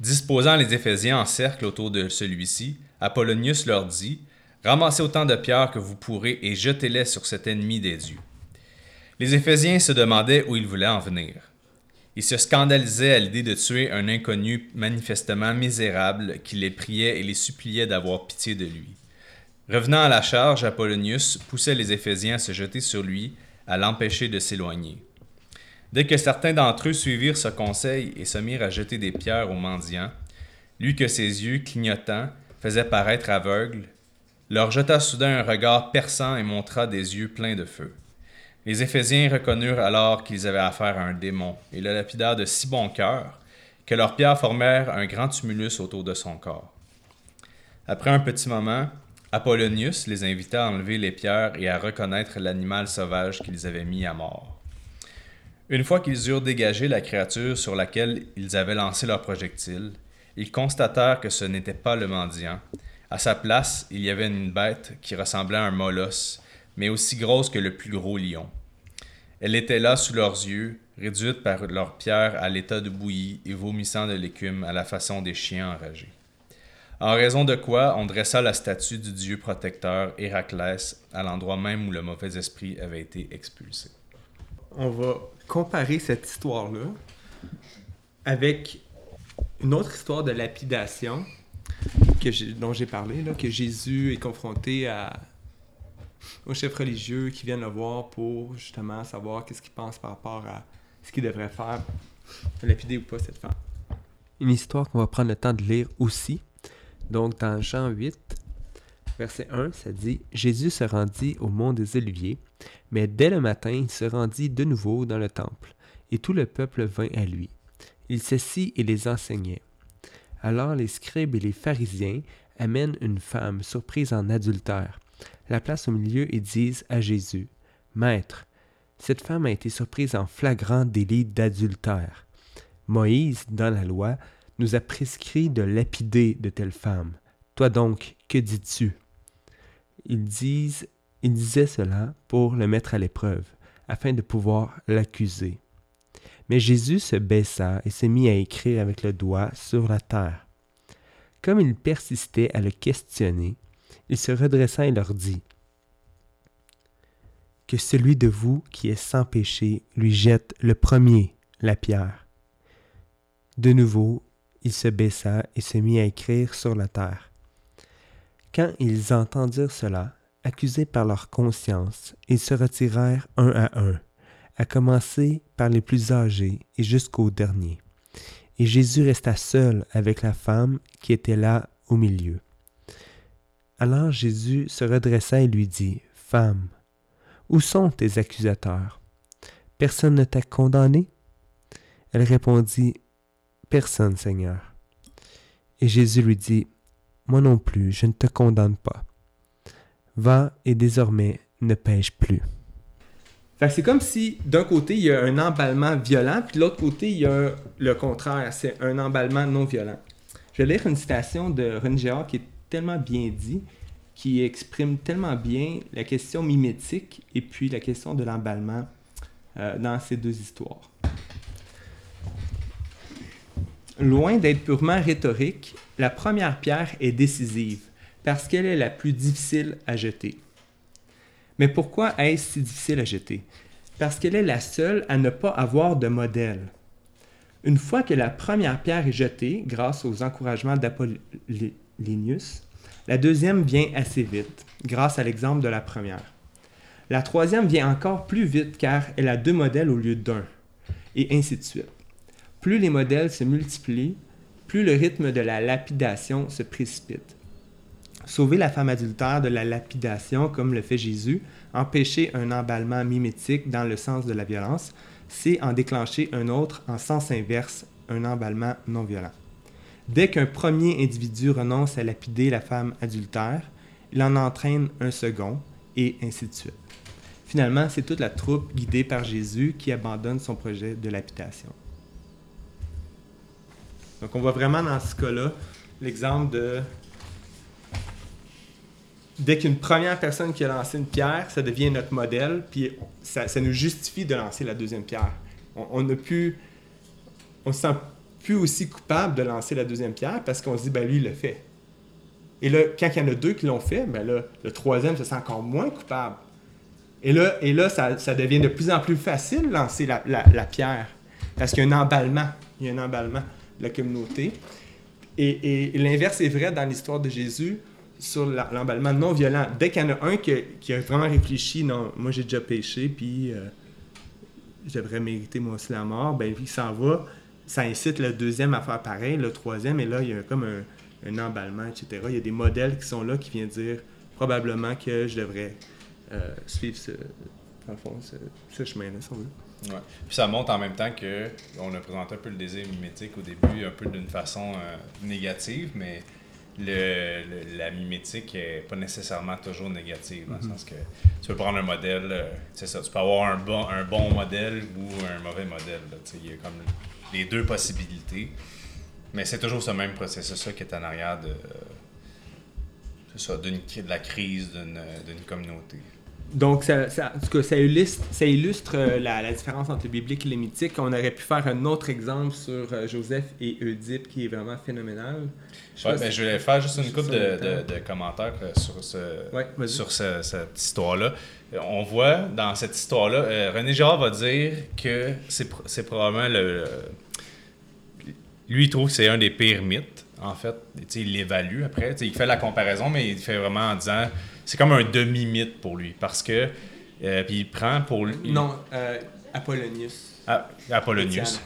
Disposant 0.00 0.56
les 0.56 0.74
Éphésiens 0.74 1.20
en 1.20 1.24
cercle 1.24 1.64
autour 1.64 1.92
de 1.92 2.08
celui-ci, 2.08 2.76
Apollonius 3.00 3.66
leur 3.66 3.86
dit 3.86 4.20
Ramassez 4.64 5.00
autant 5.00 5.24
de 5.24 5.36
pierres 5.36 5.70
que 5.70 5.78
vous 5.78 5.94
pourrez 5.94 6.40
et 6.42 6.56
jetez-les 6.56 7.04
sur 7.04 7.24
cet 7.24 7.46
ennemi 7.46 7.78
des 7.78 7.96
dieux. 7.96 8.18
Les 9.20 9.36
Éphésiens 9.36 9.78
se 9.78 9.92
demandaient 9.92 10.44
où 10.48 10.56
il 10.56 10.66
voulait 10.66 10.88
en 10.88 10.98
venir. 10.98 11.34
Ils 12.16 12.24
se 12.24 12.36
scandalisaient 12.36 13.14
à 13.14 13.18
l'idée 13.20 13.44
de 13.44 13.54
tuer 13.54 13.92
un 13.92 14.08
inconnu 14.08 14.70
manifestement 14.74 15.54
misérable 15.54 16.40
qui 16.42 16.56
les 16.56 16.70
priait 16.70 17.20
et 17.20 17.22
les 17.22 17.34
suppliait 17.34 17.86
d'avoir 17.86 18.26
pitié 18.26 18.56
de 18.56 18.64
lui. 18.64 18.88
Revenant 19.68 20.02
à 20.02 20.08
la 20.08 20.20
charge, 20.20 20.64
Apollonius 20.64 21.38
poussait 21.48 21.76
les 21.76 21.92
Éphésiens 21.92 22.34
à 22.34 22.38
se 22.38 22.50
jeter 22.50 22.80
sur 22.80 23.04
lui, 23.04 23.34
à 23.68 23.76
l'empêcher 23.76 24.28
de 24.28 24.40
s'éloigner. 24.40 24.98
Dès 25.92 26.06
que 26.06 26.16
certains 26.16 26.52
d'entre 26.52 26.88
eux 26.88 26.92
suivirent 26.92 27.36
ce 27.36 27.48
conseil 27.48 28.12
et 28.16 28.24
se 28.24 28.38
mirent 28.38 28.62
à 28.62 28.70
jeter 28.70 28.98
des 28.98 29.10
pierres 29.10 29.50
aux 29.50 29.54
mendiants, 29.54 30.10
lui 30.78 30.94
que 30.94 31.08
ses 31.08 31.44
yeux, 31.44 31.58
clignotants, 31.58 32.28
faisaient 32.60 32.84
paraître 32.84 33.30
aveugles, 33.30 33.88
leur 34.50 34.70
jeta 34.70 35.00
soudain 35.00 35.38
un 35.38 35.42
regard 35.42 35.90
perçant 35.90 36.36
et 36.36 36.42
montra 36.42 36.86
des 36.86 37.16
yeux 37.16 37.28
pleins 37.28 37.56
de 37.56 37.64
feu. 37.64 37.94
Les 38.66 38.82
Éphésiens 38.82 39.30
reconnurent 39.30 39.80
alors 39.80 40.22
qu'ils 40.22 40.46
avaient 40.46 40.58
affaire 40.58 40.98
à 40.98 41.02
un 41.02 41.14
démon 41.14 41.56
et 41.72 41.80
le 41.80 41.94
lapidèrent 41.94 42.36
de 42.36 42.44
si 42.44 42.66
bon 42.66 42.88
cœur 42.88 43.38
que 43.86 43.94
leurs 43.94 44.16
pierres 44.16 44.38
formèrent 44.38 44.90
un 44.90 45.06
grand 45.06 45.28
tumulus 45.28 45.80
autour 45.80 46.04
de 46.04 46.14
son 46.14 46.36
corps. 46.36 46.72
Après 47.88 48.10
un 48.10 48.20
petit 48.20 48.48
moment, 48.48 48.88
Apollonius 49.32 50.06
les 50.06 50.24
invita 50.24 50.66
à 50.66 50.70
enlever 50.70 50.98
les 50.98 51.12
pierres 51.12 51.52
et 51.58 51.68
à 51.68 51.78
reconnaître 51.78 52.38
l'animal 52.38 52.86
sauvage 52.86 53.40
qu'ils 53.40 53.66
avaient 53.66 53.84
mis 53.84 54.04
à 54.06 54.12
mort. 54.12 54.59
Une 55.70 55.84
fois 55.84 56.00
qu'ils 56.00 56.28
eurent 56.28 56.40
dégagé 56.40 56.88
la 56.88 57.00
créature 57.00 57.56
sur 57.56 57.76
laquelle 57.76 58.24
ils 58.36 58.56
avaient 58.56 58.74
lancé 58.74 59.06
leurs 59.06 59.22
projectiles, 59.22 59.92
ils 60.36 60.50
constatèrent 60.50 61.20
que 61.20 61.30
ce 61.30 61.44
n'était 61.44 61.74
pas 61.74 61.94
le 61.94 62.08
mendiant. 62.08 62.58
À 63.08 63.18
sa 63.18 63.36
place, 63.36 63.86
il 63.92 64.00
y 64.00 64.10
avait 64.10 64.26
une 64.26 64.50
bête 64.50 64.94
qui 65.00 65.14
ressemblait 65.14 65.58
à 65.58 65.62
un 65.62 65.70
molosse, 65.70 66.42
mais 66.76 66.88
aussi 66.88 67.14
grosse 67.14 67.50
que 67.50 67.60
le 67.60 67.76
plus 67.76 67.90
gros 67.90 68.18
lion. 68.18 68.50
Elle 69.40 69.54
était 69.54 69.78
là 69.78 69.94
sous 69.94 70.12
leurs 70.12 70.44
yeux, 70.44 70.80
réduite 70.98 71.44
par 71.44 71.64
leurs 71.68 71.96
pierres 71.98 72.42
à 72.42 72.48
l'état 72.48 72.80
de 72.80 72.90
bouillie 72.90 73.40
et 73.46 73.54
vomissant 73.54 74.08
de 74.08 74.14
l'écume 74.14 74.64
à 74.64 74.72
la 74.72 74.84
façon 74.84 75.22
des 75.22 75.34
chiens 75.34 75.70
enragés. 75.70 76.12
En 76.98 77.14
raison 77.14 77.44
de 77.44 77.54
quoi 77.54 77.96
on 77.96 78.06
dressa 78.06 78.42
la 78.42 78.54
statue 78.54 78.98
du 78.98 79.12
dieu 79.12 79.38
protecteur 79.38 80.14
Héraclès 80.18 81.00
à 81.12 81.22
l'endroit 81.22 81.56
même 81.56 81.86
où 81.88 81.92
le 81.92 82.02
mauvais 82.02 82.36
esprit 82.36 82.76
avait 82.80 83.00
été 83.00 83.28
expulsé. 83.30 83.90
On 84.76 84.90
va 84.90 85.14
comparer 85.50 85.98
cette 85.98 86.30
histoire-là 86.30 86.86
avec 88.24 88.80
une 89.60 89.74
autre 89.74 89.92
histoire 89.92 90.22
de 90.22 90.30
lapidation 90.30 91.24
que 92.20 92.52
dont 92.52 92.72
j'ai 92.72 92.86
parlé, 92.86 93.20
là, 93.22 93.34
que 93.34 93.50
Jésus 93.50 94.12
est 94.12 94.18
confronté 94.18 94.86
à, 94.86 95.12
aux 96.46 96.54
chefs 96.54 96.76
religieux 96.76 97.30
qui 97.30 97.46
viennent 97.46 97.62
le 97.62 97.66
voir 97.66 98.10
pour 98.10 98.56
justement 98.56 99.02
savoir 99.02 99.44
qu'est-ce 99.44 99.60
qu'ils 99.60 99.72
pensent 99.72 99.98
par 99.98 100.12
rapport 100.12 100.46
à 100.46 100.64
ce 101.02 101.10
qu'il 101.10 101.24
devrait 101.24 101.48
faire, 101.48 101.82
lapider 102.62 102.98
ou 102.98 103.02
pas 103.02 103.18
cette 103.18 103.38
femme? 103.38 103.50
Une 104.38 104.50
histoire 104.50 104.88
qu'on 104.88 105.00
va 105.00 105.08
prendre 105.08 105.30
le 105.30 105.36
temps 105.36 105.52
de 105.52 105.62
lire 105.62 105.88
aussi. 105.98 106.40
Donc, 107.10 107.40
dans 107.40 107.60
Jean 107.60 107.88
8, 107.88 108.16
verset 109.18 109.48
1, 109.50 109.72
ça 109.72 109.90
dit 109.90 110.20
Jésus 110.32 110.70
se 110.70 110.84
rendit 110.84 111.36
au 111.40 111.48
mont 111.48 111.72
des 111.72 111.96
Oliviers, 111.96 112.38
mais 112.90 113.06
dès 113.06 113.30
le 113.30 113.40
matin, 113.40 113.70
il 113.70 113.90
se 113.90 114.04
rendit 114.04 114.50
de 114.50 114.64
nouveau 114.64 115.06
dans 115.06 115.18
le 115.18 115.28
temple, 115.28 115.74
et 116.10 116.18
tout 116.18 116.32
le 116.32 116.46
peuple 116.46 116.84
vint 116.84 117.08
à 117.14 117.24
lui. 117.24 117.50
Il 118.08 118.20
s'assit 118.20 118.72
et 118.78 118.82
les 118.82 119.08
enseignait. 119.08 119.62
Alors 120.42 120.74
les 120.74 120.86
scribes 120.86 121.34
et 121.34 121.40
les 121.40 121.52
pharisiens 121.52 122.22
amènent 122.58 122.96
une 123.00 123.18
femme 123.18 123.62
surprise 123.62 124.12
en 124.12 124.28
adultère, 124.30 124.98
la 125.48 125.60
place 125.60 125.88
au 125.88 125.92
milieu 125.92 126.32
et 126.34 126.40
disent 126.40 126.84
à 126.88 127.00
Jésus 127.00 127.48
Maître, 127.94 128.46
cette 128.98 129.22
femme 129.22 129.46
a 129.46 129.50
été 129.50 129.70
surprise 129.70 130.14
en 130.14 130.26
flagrant 130.26 130.84
délit 130.84 131.24
d'adultère. 131.24 132.26
Moïse, 132.86 133.44
dans 133.48 133.72
la 133.72 133.84
loi, 133.84 134.18
nous 134.58 134.74
a 134.74 134.80
prescrit 134.80 135.48
de 135.48 135.62
lapider 135.62 136.36
de 136.38 136.50
telles 136.50 136.70
femmes. 136.70 137.14
Toi 137.54 137.70
donc, 137.70 138.16
que 138.28 138.38
dis-tu 138.38 138.92
Ils 140.04 140.24
disent, 140.24 140.86
ils 141.22 141.32
disaient 141.32 141.66
cela 141.66 142.14
pour 142.28 142.54
le 142.54 142.66
mettre 142.66 142.94
à 142.94 142.98
l'épreuve, 142.98 143.44
afin 143.88 144.12
de 144.12 144.22
pouvoir 144.22 144.80
l'accuser. 144.88 145.58
Mais 146.48 146.60
Jésus 146.60 147.00
se 147.00 147.16
baissa 147.16 147.80
et 147.84 147.90
se 147.90 148.06
mit 148.06 148.28
à 148.28 148.34
écrire 148.34 148.80
avec 148.80 149.02
le 149.02 149.12
doigt 149.12 149.50
sur 149.54 149.88
la 149.88 150.00
terre. 150.00 150.46
Comme 151.42 151.60
il 151.60 151.74
persistait 151.74 152.50
à 152.54 152.60
le 152.60 152.70
questionner, 152.70 153.56
il 154.08 154.18
se 154.18 154.32
redressa 154.32 154.86
et 154.86 154.90
leur 154.90 155.14
dit 155.14 155.42
que 157.66 157.76
celui 157.76 158.16
de 158.16 158.26
vous 158.26 158.64
qui 158.72 158.88
est 158.88 158.96
sans 158.96 159.24
péché 159.24 159.84
lui 159.96 160.12
jette 160.12 160.54
le 160.60 160.74
premier 160.74 161.36
la 161.60 161.76
pierre. 161.76 162.26
De 163.58 163.72
nouveau, 163.72 164.24
il 164.62 164.72
se 164.72 164.88
baissa 164.88 165.44
et 165.54 165.60
se 165.60 165.78
mit 165.78 166.00
à 166.00 166.04
écrire 166.04 166.54
sur 166.54 166.74
la 166.74 166.88
terre. 166.88 167.30
Quand 168.52 168.72
ils 168.78 169.12
entendirent 169.12 169.70
cela, 169.70 170.16
accusés 170.44 170.86
par 170.86 171.04
leur 171.04 171.30
conscience, 171.30 172.14
ils 172.28 172.38
se 172.38 172.54
retirèrent 172.54 173.28
un 173.36 173.50
à 173.50 173.80
un, 173.80 174.00
à 174.56 174.64
commencer 174.64 175.42
par 175.56 175.68
les 175.68 175.80
plus 175.80 176.12
âgés 176.12 176.60
et 176.76 176.82
jusqu'au 176.82 177.30
dernier. 177.30 177.78
Et 178.58 178.66
Jésus 178.66 179.02
resta 179.02 179.36
seul 179.36 179.86
avec 179.92 180.22
la 180.22 180.32
femme 180.32 180.80
qui 181.00 181.12
était 181.12 181.36
là 181.36 181.70
au 181.88 181.96
milieu. 181.96 182.40
Alors 183.78 184.12
Jésus 184.12 184.68
se 184.68 184.84
redressa 184.84 185.40
et 185.40 185.46
lui 185.46 185.66
dit, 185.66 186.02
Femme, 186.14 186.68
où 187.48 187.60
sont 187.60 187.90
tes 187.90 188.18
accusateurs? 188.18 189.00
Personne 189.78 190.14
ne 190.14 190.24
t'a 190.24 190.42
condamné 190.42 191.08
Elle 192.12 192.22
répondit, 192.22 192.94
Personne, 193.70 194.16
Seigneur. 194.16 194.74
Et 195.80 195.88
Jésus 195.88 196.22
lui 196.22 196.36
dit, 196.36 196.66
Moi 197.26 197.40
non 197.40 197.56
plus, 197.56 197.92
je 197.92 198.06
ne 198.06 198.12
te 198.12 198.26
condamne 198.26 198.76
pas. 198.76 199.04
Va 200.20 200.52
et 200.66 200.74
désormais 200.74 201.40
ne 201.62 201.72
pêche 201.72 202.10
plus. 202.10 202.42
c'est 203.70 203.82
comme 203.82 204.02
si 204.02 204.36
d'un 204.44 204.64
côté 204.64 204.94
il 204.94 205.04
y 205.04 205.10
a 205.10 205.24
un 205.24 205.38
emballement 205.38 205.96
violent, 205.96 206.42
puis 206.46 206.56
de 206.56 206.60
l'autre 206.60 206.76
côté 206.76 207.10
il 207.10 207.20
y 207.20 207.24
a 207.24 207.52
le 207.78 207.94
contraire, 207.94 208.52
c'est 208.52 208.74
un 208.82 208.98
emballement 208.98 209.46
non 209.46 209.64
violent. 209.64 209.98
Je 210.52 210.62
vais 210.62 210.74
lire 210.74 210.86
une 210.86 210.96
citation 210.96 211.48
de 211.48 211.80
René 211.82 212.12
qui 212.28 212.36
est 212.36 212.42
tellement 212.68 212.98
bien 212.98 213.30
dit 213.34 213.62
qui 214.14 214.42
exprime 214.42 214.98
tellement 214.98 215.36
bien 215.36 215.80
la 215.94 216.04
question 216.04 216.42
mimétique 216.42 217.22
et 217.34 217.40
puis 217.40 217.70
la 217.70 217.80
question 217.80 218.14
de 218.14 218.22
l'emballement 218.22 218.86
euh, 219.56 219.78
dans 219.78 219.98
ces 219.98 220.18
deux 220.18 220.38
histoires. 220.38 220.90
Loin 223.98 224.36
d'être 224.36 224.64
purement 224.64 225.00
rhétorique, 225.00 225.74
la 225.98 226.10
première 226.10 226.60
pierre 226.60 226.94
est 227.00 227.12
décisive 227.12 227.89
parce 228.30 228.46
qu'elle 228.46 228.66
est 228.66 228.76
la 228.76 228.90
plus 228.90 229.12
difficile 229.12 229.76
à 229.88 229.96
jeter. 229.96 230.38
Mais 231.58 231.66
pourquoi 231.66 232.14
est-ce 232.16 232.52
si 232.52 232.62
difficile 232.62 233.00
à 233.00 233.04
jeter? 233.04 233.42
Parce 233.98 234.20
qu'elle 234.20 234.36
est 234.36 234.44
la 234.44 234.60
seule 234.60 235.04
à 235.08 235.18
ne 235.18 235.30
pas 235.30 235.48
avoir 235.48 235.96
de 235.96 236.06
modèle. 236.06 236.68
Une 237.64 237.76
fois 237.76 238.04
que 238.04 238.14
la 238.14 238.30
première 238.30 238.80
pierre 238.84 239.08
est 239.08 239.10
jetée, 239.10 239.64
grâce 239.66 240.04
aux 240.04 240.22
encouragements 240.22 240.76
d'Apollinius, 240.76 242.62
la 243.08 243.18
deuxième 243.18 243.64
vient 243.64 243.86
assez 243.96 244.22
vite, 244.22 244.64
grâce 244.86 245.18
à 245.18 245.24
l'exemple 245.24 245.60
de 245.60 245.68
la 245.68 245.80
première. 245.80 246.32
La 247.10 247.22
troisième 247.22 247.66
vient 247.66 247.90
encore 247.90 248.28
plus 248.28 248.44
vite 248.44 248.78
car 248.78 249.06
elle 249.16 249.26
a 249.26 249.36
deux 249.36 249.52
modèles 249.52 249.90
au 249.90 249.96
lieu 249.96 250.14
d'un, 250.14 250.44
et 251.16 251.36
ainsi 251.36 251.56
de 251.56 251.64
suite. 251.64 251.90
Plus 252.60 252.78
les 252.78 252.90
modèles 252.90 253.32
se 253.32 253.42
multiplient, 253.42 254.16
plus 254.68 254.84
le 254.84 254.92
rythme 254.92 255.32
de 255.32 255.40
la 255.40 255.60
lapidation 255.60 256.48
se 256.48 256.62
précipite. 256.62 257.34
Sauver 258.30 258.58
la 258.58 258.68
femme 258.68 258.88
adultère 258.88 259.40
de 259.40 259.48
la 259.48 259.64
lapidation, 259.64 260.48
comme 260.48 260.72
le 260.72 260.82
fait 260.82 260.96
Jésus, 260.96 261.42
empêcher 261.74 262.30
un 262.32 262.52
emballement 262.52 263.04
mimétique 263.04 263.68
dans 263.70 263.82
le 263.82 263.96
sens 263.96 264.24
de 264.24 264.32
la 264.32 264.44
violence, 264.44 264.92
c'est 265.28 265.60
en 265.62 265.72
déclencher 265.72 266.28
un 266.32 266.46
autre 266.46 266.84
en 266.86 266.96
sens 266.96 267.32
inverse, 267.32 267.86
un 268.08 268.24
emballement 268.24 268.76
non 268.86 269.02
violent. 269.02 269.32
Dès 270.06 270.30
qu'un 270.30 270.46
premier 270.46 271.02
individu 271.02 271.50
renonce 271.50 271.98
à 271.98 272.04
lapider 272.04 272.50
la 272.50 272.60
femme 272.60 272.94
adultère, 273.02 273.62
il 274.12 274.22
en 274.22 274.36
entraîne 274.36 274.90
un 275.00 275.10
second, 275.10 275.58
et 275.96 276.16
ainsi 276.22 276.46
de 276.46 276.54
suite. 276.54 276.74
Finalement, 277.46 277.88
c'est 277.88 278.02
toute 278.02 278.20
la 278.20 278.30
troupe 278.30 278.72
guidée 278.76 279.02
par 279.02 279.24
Jésus 279.24 279.74
qui 279.76 279.90
abandonne 279.90 280.38
son 280.38 280.54
projet 280.54 280.94
de 280.94 281.10
lapidation. 281.10 281.70
Donc 284.20 284.32
on 284.36 284.40
voit 284.40 284.52
vraiment 284.52 284.84
dans 284.84 285.00
ce 285.00 285.16
cas-là 285.16 285.52
l'exemple 286.00 286.52
de 286.52 286.80
dès 289.40 289.58
qu'une 289.58 289.76
première 289.76 290.20
personne 290.20 290.52
qui 290.52 290.64
a 290.64 290.68
lancé 290.68 290.98
une 290.98 291.06
pierre, 291.06 291.50
ça 291.50 291.62
devient 291.62 291.90
notre 291.90 292.12
modèle, 292.12 292.62
puis 292.70 292.92
ça, 293.22 293.46
nous 293.60 293.72
justifie 293.72 294.24
de 294.24 294.34
lancer 294.34 294.64
la 294.64 294.74
deuxième 294.74 295.02
pierre. 295.02 295.32
On, 295.74 296.04
plus, 296.04 296.58
on 297.64 297.72
se 297.72 297.80
sent 297.80 297.94
plus 298.42 298.54
aussi 298.54 298.88
coupable 298.88 299.34
de 299.34 299.42
lancer 299.42 299.74
la 299.74 299.84
deuxième 299.84 300.12
pierre 300.12 300.42
parce 300.44 300.60
qu'on 300.60 300.76
se 300.76 300.84
dit, 300.84 300.90
ben 300.90 301.06
lui, 301.06 301.16
il 301.16 301.24
le 301.24 301.32
fait. 301.32 301.62
Et 302.62 302.68
là, 302.68 302.80
quand 302.98 303.08
il 303.14 303.18
y 303.18 303.22
en 303.22 303.28
a 303.28 303.34
deux 303.34 303.54
qui 303.54 303.66
l'ont 303.66 303.80
fait, 303.80 304.04
ben 304.06 304.26
là, 304.26 304.42
le 304.62 304.70
troisième 304.70 305.16
se 305.16 305.24
sent 305.24 305.34
encore 305.34 305.62
moins 305.62 305.88
coupable. 305.88 306.36
Et 307.22 307.32
là, 307.32 307.88
ça, 307.88 308.34
devient 308.34 308.60
de 308.60 308.68
plus 308.68 308.90
en 308.90 309.00
plus 309.00 309.16
facile 309.16 309.68
de 309.68 309.72
lancer 309.72 310.06
la, 310.06 310.64
pierre 310.64 311.08
parce 311.56 311.72
qu'il 311.72 311.86
y 311.86 311.92
a 311.92 311.96
un 311.96 312.00
emballement. 312.00 312.48
Il 312.80 312.86
y 312.86 312.90
a 312.90 312.92
un 312.92 313.04
emballement 313.04 313.42
de 313.78 313.84
la 313.84 313.90
communauté. 313.90 314.52
Et, 315.36 315.92
l'inverse 315.94 316.40
est 316.40 316.48
vrai 316.48 316.72
dans 316.72 316.86
l'histoire 316.86 317.20
de 317.20 317.28
Jésus 317.28 317.78
sur 318.20 318.46
l'emballement 318.46 319.12
non 319.12 319.32
violent. 319.32 319.66
Dès 319.78 319.90
qu'il 319.90 320.02
y 320.02 320.04
en 320.04 320.10
a 320.10 320.24
un 320.24 320.36
qui 320.36 320.52
a, 320.92 321.00
vraiment 321.00 321.28
réfléchi, 321.28 321.82
non, 321.82 322.12
moi 322.16 322.30
j'ai 322.30 322.44
déjà 322.44 322.60
péché, 322.60 323.08
puis 323.08 323.52
euh, 323.52 323.66
j'aimerais 324.86 325.18
mériter 325.18 325.58
moi 325.58 325.74
aussi 325.74 325.92
la 325.92 326.04
mort, 326.04 326.34
ben 326.34 326.54
il 326.60 326.68
s'en 326.68 326.92
va 326.92 327.26
ça 327.70 327.82
incite 327.82 328.18
le 328.18 328.32
deuxième 328.32 328.74
à 328.74 328.80
faire 328.80 329.00
pareil, 329.00 329.36
le 329.36 329.52
troisième, 329.52 330.00
et 330.00 330.04
là, 330.04 330.20
il 330.22 330.30
y 330.30 330.32
a 330.32 330.42
comme 330.42 330.64
un, 331.24 331.38
emballement, 331.38 331.86
etc. 331.86 332.20
Il 332.28 332.34
y 332.34 332.36
a 332.36 332.40
des 332.40 332.50
modèles 332.50 332.98
qui 332.98 333.06
sont 333.06 333.22
là 333.22 333.38
qui 333.38 333.50
viennent 333.50 333.68
dire 333.68 334.00
probablement 334.34 334.96
que 334.96 335.28
je 335.28 335.36
devrais 335.36 335.76
euh, 336.32 336.40
suivre 336.66 336.96
ce, 336.96 337.12
chemin-là, 338.84 339.20
si 339.20 339.28
on 339.30 339.36
veut. 339.36 339.46
Puis 340.26 340.34
ça 340.34 340.48
montre 340.48 340.72
en 340.72 340.78
même 340.78 340.96
temps 340.96 341.12
que 341.12 341.48
on 341.78 341.94
a 341.94 342.00
présenté 342.00 342.34
un 342.34 342.38
peu 342.38 342.50
le 342.50 342.56
désir 342.56 342.84
mimétique 342.88 343.38
au 343.38 343.40
début, 343.40 343.84
un 343.84 343.90
peu 343.90 344.06
d'une 344.06 344.26
façon 344.26 344.72
euh, 344.72 344.96
négative, 345.22 345.90
mais 345.94 346.24
le, 346.78 347.76
la 347.76 347.90
mimétique 347.90 348.54
est 348.54 348.84
pas 348.88 348.96
nécessairement 348.96 349.56
toujours 349.56 349.90
négative, 349.90 350.48
dans 350.48 350.56
le 350.56 350.62
mhm. 350.62 350.70
sens 350.70 350.84
que 350.84 350.94
tu 351.42 351.48
peux 351.48 351.56
prendre 351.56 351.78
un 351.78 351.82
modèle, 351.82 352.28
euh, 352.30 352.50
c'est 352.72 352.86
ça, 352.86 353.00
tu 353.00 353.10
peux 353.10 353.18
avoir 353.18 353.52
un 353.52 353.56
bon, 353.56 353.86
un 353.88 354.04
bon 354.04 354.30
modèle 354.32 354.84
ou 354.96 355.08
un 355.26 355.38
mauvais 355.40 355.64
modèle. 355.64 356.00
Il 356.42 356.50
y 356.50 356.52
a 356.52 356.56
comme 356.56 356.72
les 357.32 357.44
deux 357.44 357.64
possibilités. 357.64 358.50
Mais 359.32 359.44
c'est 359.44 359.58
toujours 359.58 359.82
ce 359.82 359.92
même 359.92 360.14
processus 360.14 360.68
qui 360.76 360.82
est 360.82 360.94
en 360.94 361.02
arrière 361.02 361.40
de, 361.40 361.54
ça, 363.38 363.56
de 363.56 363.72
la 364.08 364.18
crise 364.18 364.72
d'une 364.72 365.40
communauté. 365.46 365.98
Donc, 366.52 366.82
ça, 366.82 367.08
ça, 367.08 367.32
cas, 367.50 367.62
ça 367.62 367.76
illustre, 367.76 368.24
ça 368.32 368.44
illustre 368.44 368.92
euh, 368.96 369.20
la, 369.20 369.52
différence 369.52 369.88
entre 369.88 370.04
le 370.04 370.10
biblique 370.10 370.46
et 370.46 370.48
le 370.48 370.56
mythique. 370.56 370.92
On 370.98 371.12
aurait 371.12 371.30
pu 371.30 371.42
faire 371.42 371.66
un 371.66 371.84
autre 371.84 372.10
exemple 372.10 372.54
sur 372.54 372.92
euh, 372.92 373.06
Joseph 373.06 373.44
et 373.60 373.78
Oedipe 373.80 374.28
qui 374.28 374.46
est 374.46 374.48
vraiment 374.48 374.76
phénoménal. 374.84 375.46
Je, 375.96 376.08
ben, 376.08 376.30
je 376.30 376.42
vais 376.42 376.58
faire 376.58 376.80
juste 376.80 376.98
une 376.98 377.12
couple 377.12 377.30
de, 377.30 377.82
de, 377.82 377.98
commentaires 378.04 378.54
euh, 378.62 378.72
sur, 378.74 379.04
ce, 379.04 379.86
sur 379.86 380.10
cette 380.10 380.76
histoire-là. 380.76 381.34
On 381.84 382.02
voit 382.02 382.38
dans 382.38 382.74
cette 382.74 382.96
histoire-là, 382.96 383.70
René 383.72 383.92
Girard 383.92 384.18
va 384.18 384.30
dire 384.30 384.72
que 385.00 385.34
c'est 385.46 386.02
probablement 386.04 386.48
le. 386.48 386.84
Lui, 388.68 388.84
il 388.84 388.90
trouve 388.90 389.08
que 389.08 389.14
c'est 389.14 389.28
un 389.28 389.38
des 389.38 389.50
pires 389.50 389.82
mythes, 389.82 390.24
en 390.40 390.54
fait. 390.54 390.74
il 391.14 391.32
l'évalue 391.32 391.84
après. 391.84 392.16
il 392.20 392.34
fait 392.34 392.46
la 392.46 392.56
comparaison, 392.56 393.08
mais 393.08 393.28
il 393.28 393.38
fait 393.38 393.56
vraiment 393.56 393.90
en 393.90 393.94
disant 393.94 394.26
c'est 394.64 394.76
comme 394.76 394.92
un 394.92 395.04
demi-mythe 395.04 395.80
pour 395.80 395.96
lui 395.96 396.14
parce 396.18 396.42
que. 396.42 396.68
Euh, 397.22 397.44
puis 397.44 397.60
il 397.60 397.70
prend 397.70 398.00
pour 398.02 398.26
lui. 398.26 398.50
Non, 398.50 398.76
euh, 398.92 399.18
Apollonius. 399.52 400.42
Ah, 400.46 400.68
Apollonius. 400.90 401.60